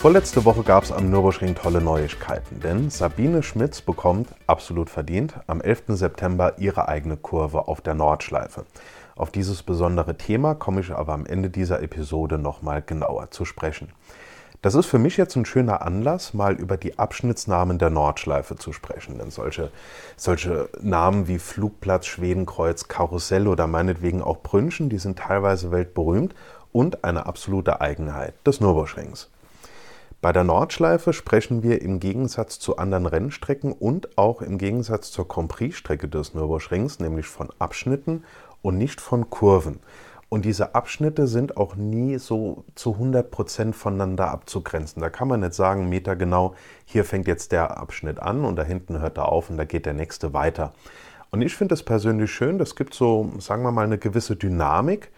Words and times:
Vorletzte 0.00 0.46
Woche 0.46 0.62
gab 0.62 0.82
es 0.82 0.92
am 0.92 1.10
Nürburgring 1.10 1.54
tolle 1.54 1.82
Neuigkeiten, 1.82 2.58
denn 2.60 2.88
Sabine 2.88 3.42
Schmitz 3.42 3.82
bekommt, 3.82 4.30
absolut 4.46 4.88
verdient, 4.88 5.34
am 5.46 5.60
11. 5.60 5.82
September 5.88 6.54
ihre 6.56 6.88
eigene 6.88 7.18
Kurve 7.18 7.68
auf 7.68 7.82
der 7.82 7.92
Nordschleife. 7.92 8.64
Auf 9.14 9.30
dieses 9.30 9.62
besondere 9.62 10.16
Thema 10.16 10.54
komme 10.54 10.80
ich 10.80 10.90
aber 10.90 11.12
am 11.12 11.26
Ende 11.26 11.50
dieser 11.50 11.82
Episode 11.82 12.38
nochmal 12.38 12.80
genauer 12.80 13.30
zu 13.30 13.44
sprechen. 13.44 13.92
Das 14.62 14.74
ist 14.74 14.86
für 14.86 14.98
mich 14.98 15.18
jetzt 15.18 15.36
ein 15.36 15.44
schöner 15.44 15.82
Anlass, 15.82 16.32
mal 16.32 16.54
über 16.54 16.78
die 16.78 16.98
Abschnittsnamen 16.98 17.78
der 17.78 17.90
Nordschleife 17.90 18.56
zu 18.56 18.72
sprechen. 18.72 19.18
Denn 19.18 19.30
solche, 19.30 19.70
solche 20.16 20.70
Namen 20.80 21.28
wie 21.28 21.38
Flugplatz, 21.38 22.06
Schwedenkreuz, 22.06 22.88
Karussell 22.88 23.46
oder 23.46 23.66
meinetwegen 23.66 24.22
auch 24.22 24.38
Brünchen, 24.42 24.88
die 24.88 24.96
sind 24.96 25.18
teilweise 25.18 25.70
weltberühmt 25.70 26.34
und 26.72 27.04
eine 27.04 27.26
absolute 27.26 27.82
Eigenheit 27.82 28.32
des 28.46 28.62
Nürburgrings. 28.62 29.28
Bei 30.22 30.32
der 30.32 30.44
Nordschleife 30.44 31.14
sprechen 31.14 31.62
wir 31.62 31.80
im 31.80 31.98
Gegensatz 31.98 32.58
zu 32.58 32.76
anderen 32.76 33.06
Rennstrecken 33.06 33.72
und 33.72 34.18
auch 34.18 34.42
im 34.42 34.58
Gegensatz 34.58 35.10
zur 35.10 35.26
Grand 35.26 35.48
Prix-Strecke 35.48 36.08
des 36.08 36.34
Nürburgrings, 36.34 36.98
nämlich 36.98 37.24
von 37.24 37.48
Abschnitten 37.58 38.24
und 38.60 38.76
nicht 38.76 39.00
von 39.00 39.30
Kurven. 39.30 39.80
Und 40.28 40.44
diese 40.44 40.74
Abschnitte 40.74 41.26
sind 41.26 41.56
auch 41.56 41.74
nie 41.74 42.18
so 42.18 42.64
zu 42.74 42.92
100 42.92 43.30
Prozent 43.30 43.74
voneinander 43.74 44.30
abzugrenzen. 44.30 45.00
Da 45.00 45.08
kann 45.08 45.26
man 45.26 45.40
nicht 45.40 45.54
sagen, 45.54 45.88
Meter 45.88 46.16
genau, 46.16 46.54
hier 46.84 47.06
fängt 47.06 47.26
jetzt 47.26 47.50
der 47.50 47.78
Abschnitt 47.78 48.20
an 48.20 48.44
und 48.44 48.56
da 48.56 48.62
hinten 48.62 49.00
hört 49.00 49.16
er 49.16 49.32
auf 49.32 49.48
und 49.48 49.56
da 49.56 49.64
geht 49.64 49.86
der 49.86 49.94
nächste 49.94 50.34
weiter. 50.34 50.74
Und 51.30 51.40
ich 51.40 51.56
finde 51.56 51.72
es 51.72 51.82
persönlich 51.82 52.30
schön, 52.30 52.58
das 52.58 52.76
gibt 52.76 52.92
so, 52.92 53.32
sagen 53.38 53.62
wir 53.62 53.72
mal, 53.72 53.86
eine 53.86 53.96
gewisse 53.96 54.36
Dynamik 54.36 55.10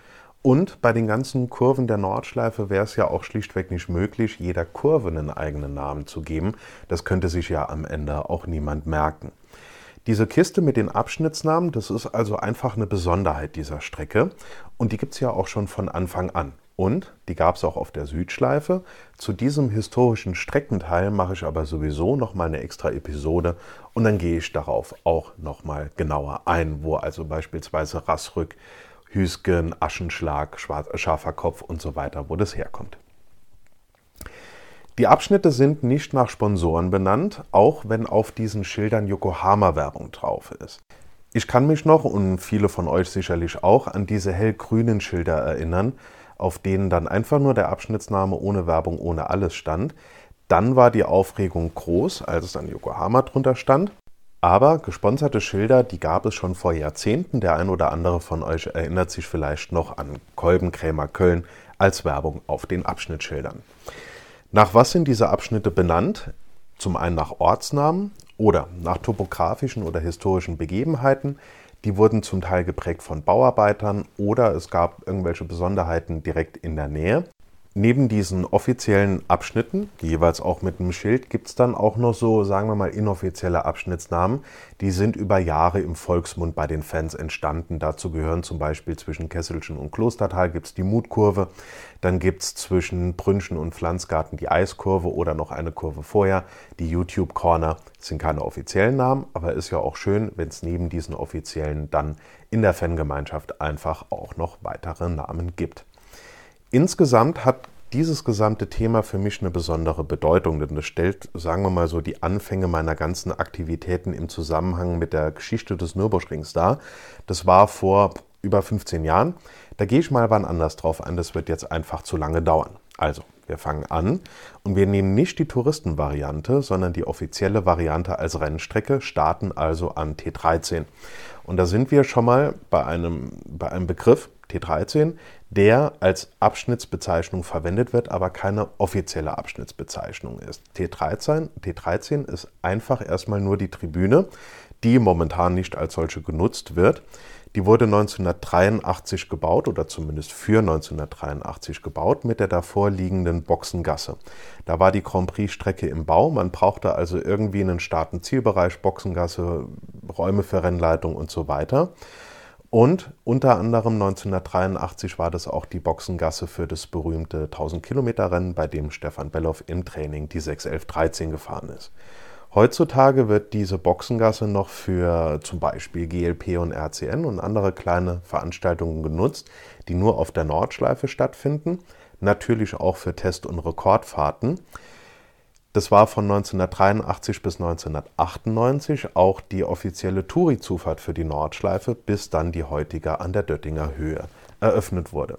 und 0.42 0.82
bei 0.82 0.92
den 0.92 1.06
ganzen 1.06 1.48
Kurven 1.48 1.86
der 1.86 1.98
Nordschleife 1.98 2.68
wäre 2.68 2.84
es 2.84 2.96
ja 2.96 3.08
auch 3.08 3.22
schlichtweg 3.22 3.70
nicht 3.70 3.88
möglich, 3.88 4.40
jeder 4.40 4.64
Kurve 4.64 5.08
einen 5.08 5.30
eigenen 5.30 5.74
Namen 5.74 6.08
zu 6.08 6.22
geben. 6.22 6.54
Das 6.88 7.04
könnte 7.04 7.28
sich 7.28 7.48
ja 7.48 7.68
am 7.68 7.84
Ende 7.84 8.28
auch 8.28 8.48
niemand 8.48 8.86
merken. 8.86 9.30
Diese 10.08 10.26
Kiste 10.26 10.60
mit 10.60 10.76
den 10.76 10.88
Abschnittsnamen, 10.88 11.70
das 11.70 11.90
ist 11.90 12.08
also 12.08 12.36
einfach 12.36 12.76
eine 12.76 12.88
Besonderheit 12.88 13.54
dieser 13.54 13.80
Strecke. 13.80 14.30
Und 14.76 14.90
die 14.90 14.96
gibt 14.96 15.14
es 15.14 15.20
ja 15.20 15.30
auch 15.30 15.46
schon 15.46 15.68
von 15.68 15.88
Anfang 15.88 16.30
an. 16.30 16.54
Und 16.74 17.12
die 17.28 17.36
gab 17.36 17.54
es 17.54 17.62
auch 17.62 17.76
auf 17.76 17.92
der 17.92 18.06
Südschleife. 18.06 18.82
Zu 19.16 19.32
diesem 19.32 19.70
historischen 19.70 20.34
Streckenteil 20.34 21.12
mache 21.12 21.34
ich 21.34 21.44
aber 21.44 21.66
sowieso 21.66 22.16
nochmal 22.16 22.48
eine 22.48 22.62
extra 22.62 22.90
Episode 22.90 23.56
und 23.92 24.02
dann 24.02 24.18
gehe 24.18 24.38
ich 24.38 24.50
darauf 24.50 24.92
auch 25.04 25.36
nochmal 25.36 25.90
genauer 25.96 26.42
ein, 26.46 26.82
wo 26.82 26.96
also 26.96 27.24
beispielsweise 27.24 28.08
Rassrück 28.08 28.56
Hüsken, 29.12 29.74
Aschenschlag, 29.80 30.58
scharfer 30.58 31.32
Kopf 31.32 31.62
und 31.62 31.80
so 31.80 31.96
weiter, 31.96 32.28
wo 32.28 32.36
das 32.36 32.56
herkommt. 32.56 32.96
Die 34.98 35.06
Abschnitte 35.06 35.52
sind 35.52 35.82
nicht 35.82 36.12
nach 36.12 36.28
Sponsoren 36.28 36.90
benannt, 36.90 37.44
auch 37.50 37.84
wenn 37.88 38.06
auf 38.06 38.30
diesen 38.30 38.62
Schildern 38.62 39.06
Yokohama-Werbung 39.06 40.12
drauf 40.12 40.52
ist. 40.52 40.80
Ich 41.32 41.46
kann 41.46 41.66
mich 41.66 41.86
noch 41.86 42.04
und 42.04 42.38
viele 42.38 42.68
von 42.68 42.88
euch 42.88 43.08
sicherlich 43.08 43.64
auch 43.64 43.86
an 43.86 44.04
diese 44.04 44.32
hellgrünen 44.32 45.00
Schilder 45.00 45.36
erinnern, 45.38 45.94
auf 46.36 46.58
denen 46.58 46.90
dann 46.90 47.08
einfach 47.08 47.38
nur 47.38 47.54
der 47.54 47.70
Abschnittsname 47.70 48.36
ohne 48.36 48.66
Werbung, 48.66 48.98
ohne 48.98 49.30
alles 49.30 49.54
stand. 49.54 49.94
Dann 50.48 50.76
war 50.76 50.90
die 50.90 51.04
Aufregung 51.04 51.74
groß, 51.74 52.22
als 52.22 52.44
es 52.44 52.52
dann 52.52 52.68
Yokohama 52.68 53.22
drunter 53.22 53.54
stand. 53.54 53.92
Aber 54.44 54.78
gesponserte 54.78 55.40
Schilder, 55.40 55.84
die 55.84 56.00
gab 56.00 56.26
es 56.26 56.34
schon 56.34 56.56
vor 56.56 56.72
Jahrzehnten. 56.72 57.40
Der 57.40 57.54
ein 57.56 57.68
oder 57.68 57.92
andere 57.92 58.20
von 58.20 58.42
euch 58.42 58.66
erinnert 58.66 59.08
sich 59.12 59.24
vielleicht 59.24 59.70
noch 59.70 59.98
an 59.98 60.16
Kolbenkrämer 60.34 61.06
Köln 61.06 61.44
als 61.78 62.04
Werbung 62.04 62.42
auf 62.48 62.66
den 62.66 62.84
Abschnittschildern. 62.84 63.62
Nach 64.50 64.74
was 64.74 64.90
sind 64.90 65.06
diese 65.06 65.28
Abschnitte 65.28 65.70
benannt? 65.70 66.32
Zum 66.76 66.96
einen 66.96 67.14
nach 67.14 67.38
Ortsnamen 67.38 68.10
oder 68.36 68.66
nach 68.82 68.98
topografischen 68.98 69.84
oder 69.84 70.00
historischen 70.00 70.56
Begebenheiten. 70.56 71.38
Die 71.84 71.96
wurden 71.96 72.24
zum 72.24 72.40
Teil 72.40 72.64
geprägt 72.64 73.04
von 73.04 73.22
Bauarbeitern 73.22 74.06
oder 74.16 74.56
es 74.56 74.70
gab 74.70 75.06
irgendwelche 75.06 75.44
Besonderheiten 75.44 76.24
direkt 76.24 76.56
in 76.56 76.74
der 76.74 76.88
Nähe. 76.88 77.24
Neben 77.74 78.10
diesen 78.10 78.44
offiziellen 78.44 79.22
Abschnitten, 79.28 79.88
jeweils 80.02 80.42
auch 80.42 80.60
mit 80.60 80.78
einem 80.78 80.92
Schild, 80.92 81.30
gibt 81.30 81.48
es 81.48 81.54
dann 81.54 81.74
auch 81.74 81.96
noch 81.96 82.12
so, 82.12 82.44
sagen 82.44 82.68
wir 82.68 82.74
mal, 82.74 82.90
inoffizielle 82.90 83.64
Abschnittsnamen. 83.64 84.44
Die 84.82 84.90
sind 84.90 85.16
über 85.16 85.38
Jahre 85.38 85.80
im 85.80 85.94
Volksmund 85.94 86.54
bei 86.54 86.66
den 86.66 86.82
Fans 86.82 87.14
entstanden. 87.14 87.78
Dazu 87.78 88.10
gehören 88.10 88.42
zum 88.42 88.58
Beispiel 88.58 88.98
zwischen 88.98 89.30
Kesselchen 89.30 89.78
und 89.78 89.90
Klostertal 89.90 90.50
gibt 90.50 90.66
es 90.66 90.74
die 90.74 90.82
Mutkurve. 90.82 91.48
Dann 92.02 92.18
gibt 92.18 92.42
es 92.42 92.54
zwischen 92.54 93.14
Brünchen 93.14 93.56
und 93.56 93.74
Pflanzgarten 93.74 94.36
die 94.36 94.50
Eiskurve 94.50 95.10
oder 95.10 95.32
noch 95.32 95.50
eine 95.50 95.72
Kurve 95.72 96.02
vorher, 96.02 96.44
die 96.78 96.90
YouTube 96.90 97.32
Corner. 97.32 97.78
Das 97.96 98.08
sind 98.08 98.20
keine 98.20 98.42
offiziellen 98.42 98.96
Namen, 98.96 99.24
aber 99.32 99.54
ist 99.54 99.70
ja 99.70 99.78
auch 99.78 99.96
schön, 99.96 100.30
wenn 100.36 100.48
es 100.48 100.62
neben 100.62 100.90
diesen 100.90 101.14
offiziellen 101.14 101.90
dann 101.90 102.16
in 102.50 102.60
der 102.60 102.74
Fangemeinschaft 102.74 103.62
einfach 103.62 104.10
auch 104.10 104.36
noch 104.36 104.58
weitere 104.60 105.08
Namen 105.08 105.56
gibt. 105.56 105.86
Insgesamt 106.74 107.44
hat 107.44 107.68
dieses 107.92 108.24
gesamte 108.24 108.70
Thema 108.70 109.02
für 109.02 109.18
mich 109.18 109.42
eine 109.42 109.50
besondere 109.50 110.04
Bedeutung, 110.04 110.58
denn 110.58 110.74
das 110.74 110.86
stellt, 110.86 111.28
sagen 111.34 111.62
wir 111.62 111.68
mal 111.68 111.86
so, 111.86 112.00
die 112.00 112.22
Anfänge 112.22 112.66
meiner 112.66 112.94
ganzen 112.94 113.30
Aktivitäten 113.30 114.14
im 114.14 114.30
Zusammenhang 114.30 114.98
mit 114.98 115.12
der 115.12 115.32
Geschichte 115.32 115.76
des 115.76 115.96
Nürburgrings 115.96 116.54
dar. 116.54 116.78
Das 117.26 117.44
war 117.44 117.68
vor 117.68 118.14
über 118.40 118.62
15 118.62 119.04
Jahren. 119.04 119.34
Da 119.76 119.84
gehe 119.84 120.00
ich 120.00 120.10
mal 120.10 120.30
wann 120.30 120.46
anders 120.46 120.76
drauf 120.76 121.02
ein, 121.02 121.18
das 121.18 121.34
wird 121.34 121.50
jetzt 121.50 121.70
einfach 121.70 122.04
zu 122.04 122.16
lange 122.16 122.40
dauern. 122.40 122.70
Also, 122.96 123.22
wir 123.46 123.58
fangen 123.58 123.84
an 123.90 124.20
und 124.62 124.74
wir 124.74 124.86
nehmen 124.86 125.14
nicht 125.14 125.38
die 125.38 125.46
Touristenvariante, 125.46 126.62
sondern 126.62 126.94
die 126.94 127.06
offizielle 127.06 127.66
Variante 127.66 128.18
als 128.18 128.40
Rennstrecke, 128.40 129.02
starten 129.02 129.52
also 129.52 129.90
an 129.90 130.16
T13. 130.16 130.86
Und 131.44 131.58
da 131.58 131.66
sind 131.66 131.90
wir 131.90 132.04
schon 132.04 132.24
mal 132.24 132.54
bei 132.70 132.86
einem, 132.86 133.32
bei 133.44 133.70
einem 133.70 133.86
Begriff, 133.86 134.30
T13, 134.48 135.14
der 135.56 135.92
als 136.00 136.30
Abschnittsbezeichnung 136.40 137.44
verwendet 137.44 137.92
wird, 137.92 138.10
aber 138.10 138.30
keine 138.30 138.68
offizielle 138.78 139.36
Abschnittsbezeichnung 139.36 140.38
ist. 140.38 140.62
T13, 140.76 141.50
T13 141.60 142.24
ist 142.24 142.48
einfach 142.62 143.06
erstmal 143.06 143.40
nur 143.40 143.58
die 143.58 143.70
Tribüne, 143.70 144.28
die 144.82 144.98
momentan 144.98 145.54
nicht 145.54 145.76
als 145.76 145.92
solche 145.92 146.22
genutzt 146.22 146.74
wird. 146.74 147.02
Die 147.54 147.66
wurde 147.66 147.84
1983 147.84 149.28
gebaut 149.28 149.68
oder 149.68 149.86
zumindest 149.86 150.32
für 150.32 150.60
1983 150.60 151.82
gebaut 151.82 152.24
mit 152.24 152.40
der 152.40 152.48
davor 152.48 152.90
liegenden 152.90 153.42
Boxengasse. 153.42 154.16
Da 154.64 154.80
war 154.80 154.90
die 154.90 155.02
Grand 155.02 155.30
Prix-Strecke 155.30 155.86
im 155.86 156.06
Bau. 156.06 156.30
Man 156.30 156.50
brauchte 156.50 156.94
also 156.94 157.18
irgendwie 157.22 157.60
einen 157.60 157.78
und 158.12 158.24
Zielbereich, 158.24 158.80
Boxengasse, 158.80 159.66
Räume 160.16 160.44
für 160.44 160.62
Rennleitung 160.62 161.14
und 161.14 161.30
so 161.30 161.46
weiter. 161.46 161.92
Und 162.72 163.10
unter 163.24 163.58
anderem 163.58 164.00
1983 164.00 165.18
war 165.18 165.30
das 165.30 165.46
auch 165.46 165.66
die 165.66 165.78
Boxengasse 165.78 166.46
für 166.46 166.66
das 166.66 166.86
berühmte 166.86 167.42
1000 167.42 167.82
Kilometer 167.82 168.32
Rennen, 168.32 168.54
bei 168.54 168.66
dem 168.66 168.90
Stefan 168.90 169.30
Belloff 169.30 169.62
im 169.66 169.84
Training 169.84 170.30
die 170.30 170.40
61113 170.40 171.30
gefahren 171.30 171.68
ist. 171.68 171.92
Heutzutage 172.54 173.28
wird 173.28 173.52
diese 173.52 173.76
Boxengasse 173.76 174.48
noch 174.48 174.70
für 174.70 175.40
zum 175.42 175.60
Beispiel 175.60 176.06
GLP 176.06 176.56
und 176.58 176.72
RCN 176.72 177.26
und 177.26 177.40
andere 177.40 177.72
kleine 177.72 178.22
Veranstaltungen 178.24 179.02
genutzt, 179.02 179.50
die 179.88 179.94
nur 179.94 180.16
auf 180.16 180.32
der 180.32 180.44
Nordschleife 180.44 181.08
stattfinden. 181.08 181.80
Natürlich 182.20 182.72
auch 182.72 182.96
für 182.96 183.14
Test- 183.14 183.44
und 183.44 183.58
Rekordfahrten. 183.58 184.58
Das 185.74 185.90
war 185.90 186.06
von 186.06 186.24
1983 186.24 187.42
bis 187.42 187.58
1998 187.58 189.16
auch 189.16 189.40
die 189.40 189.64
offizielle 189.64 190.26
Touri-Zufahrt 190.26 191.00
für 191.00 191.14
die 191.14 191.24
Nordschleife, 191.24 191.94
bis 191.94 192.28
dann 192.28 192.52
die 192.52 192.64
heutige 192.64 193.20
an 193.20 193.32
der 193.32 193.42
Döttinger 193.42 193.96
Höhe 193.96 194.24
eröffnet 194.60 195.14
wurde. 195.14 195.38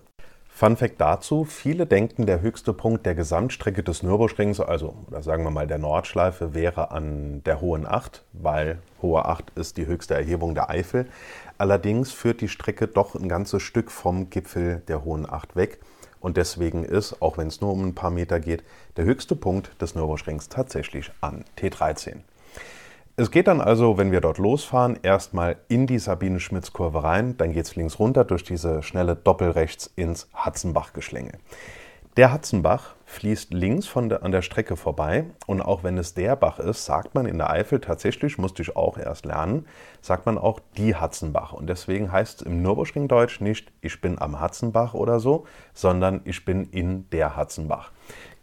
Fun 0.50 0.76
Fact 0.76 1.00
dazu: 1.00 1.46
Viele 1.46 1.86
denken, 1.86 2.26
der 2.26 2.42
höchste 2.42 2.74
Punkt 2.74 3.06
der 3.06 3.14
Gesamtstrecke 3.14 3.84
des 3.84 4.02
Nürburgrings, 4.02 4.60
also 4.60 4.96
oder 5.08 5.22
sagen 5.22 5.44
wir 5.44 5.52
mal 5.52 5.68
der 5.68 5.78
Nordschleife, 5.78 6.56
wäre 6.56 6.90
an 6.90 7.44
der 7.44 7.62
Hohen 7.62 7.86
Acht, 7.86 8.24
weil 8.34 8.80
Hohe 9.04 9.26
Acht 9.26 9.52
ist 9.54 9.78
die 9.78 9.86
höchste 9.86 10.16
Erhebung 10.16 10.56
der 10.56 10.72
Eifel. 10.72 11.06
Allerdings 11.60 12.12
führt 12.12 12.42
die 12.42 12.50
Strecke 12.50 12.88
doch 12.88 13.14
ein 13.14 13.30
ganzes 13.30 13.62
Stück 13.62 13.92
vom 13.92 14.32
Gipfel 14.32 14.82
der 14.88 15.06
Hohen 15.06 15.30
Acht 15.30 15.56
weg. 15.56 15.80
Und 16.24 16.38
deswegen 16.38 16.86
ist, 16.86 17.22
auch 17.22 17.38
wenn 17.38 17.50
es 17.50 17.60
nur 17.60 17.74
um 17.74 17.86
ein 17.86 17.96
paar 17.96 18.10
Meter 18.10 18.40
geht, 18.40 18.64
der 18.96 19.04
höchste 19.04 19.36
Punkt 19.36 19.70
des 19.82 19.94
Nürburgrings 19.94 20.48
tatsächlich 20.48 21.12
an 21.20 21.44
T13. 21.60 22.20
Es 23.18 23.30
geht 23.30 23.48
dann 23.48 23.60
also, 23.60 23.98
wenn 23.98 24.14
wir 24.14 24.22
dort 24.22 24.38
losfahren, 24.38 24.98
erstmal 25.04 25.58
in 25.68 25.86
die 25.86 26.00
Sabine-Schmitz-Kurve 26.00 27.04
rein, 27.04 27.36
dann 27.36 27.52
geht 27.52 27.66
es 27.66 27.76
links 27.76 28.00
runter 28.00 28.24
durch 28.24 28.46
diese 28.46 28.84
schnelle 28.84 29.18
Doppelrechts 29.18 29.92
ins 29.98 30.30
Hatzenbach-Geschlänge. 30.34 31.34
Der 32.16 32.32
Hatzenbach 32.32 32.94
fließt 33.06 33.56
links 33.56 33.88
von 33.88 34.08
der, 34.08 34.22
an 34.22 34.32
der 34.32 34.44
Strecke 34.44 34.76
vorbei 34.76 35.26
und 35.48 35.64
auch 35.64 35.84
wenn 35.84 35.98
es 35.98 36.14
der 36.14 36.36
Bach 36.36 36.60
ist, 36.60 36.86
sagt 36.86 37.16
man 37.16 37.26
in 37.26 37.40
der 37.40 37.50
Eifel 37.50 37.80
tatsächlich, 37.80 38.38
musste 38.38 38.62
ich 38.62 38.76
auch 38.76 39.00
erst 39.00 39.26
lernen, 39.26 39.66
sagt 40.00 40.28
man 40.28 40.38
auch 40.38 40.60
die 40.78 40.96
Hatzenbach. 40.96 41.54
Und 41.54 41.66
deswegen 41.66 42.12
heißt 42.12 42.42
es 42.42 42.46
im 42.46 42.62
Nürburgring-Deutsch 42.62 43.42
nicht, 43.42 43.72
ich 43.82 44.00
bin 44.00 44.22
am 44.22 44.40
Hatzenbach 44.40 44.94
oder 44.94 45.20
so, 45.20 45.48
sondern 45.74 46.22
ich 46.24 46.46
bin 46.46 46.66
in 46.70 47.10
der 47.10 47.36
Hatzenbach. 47.36 47.92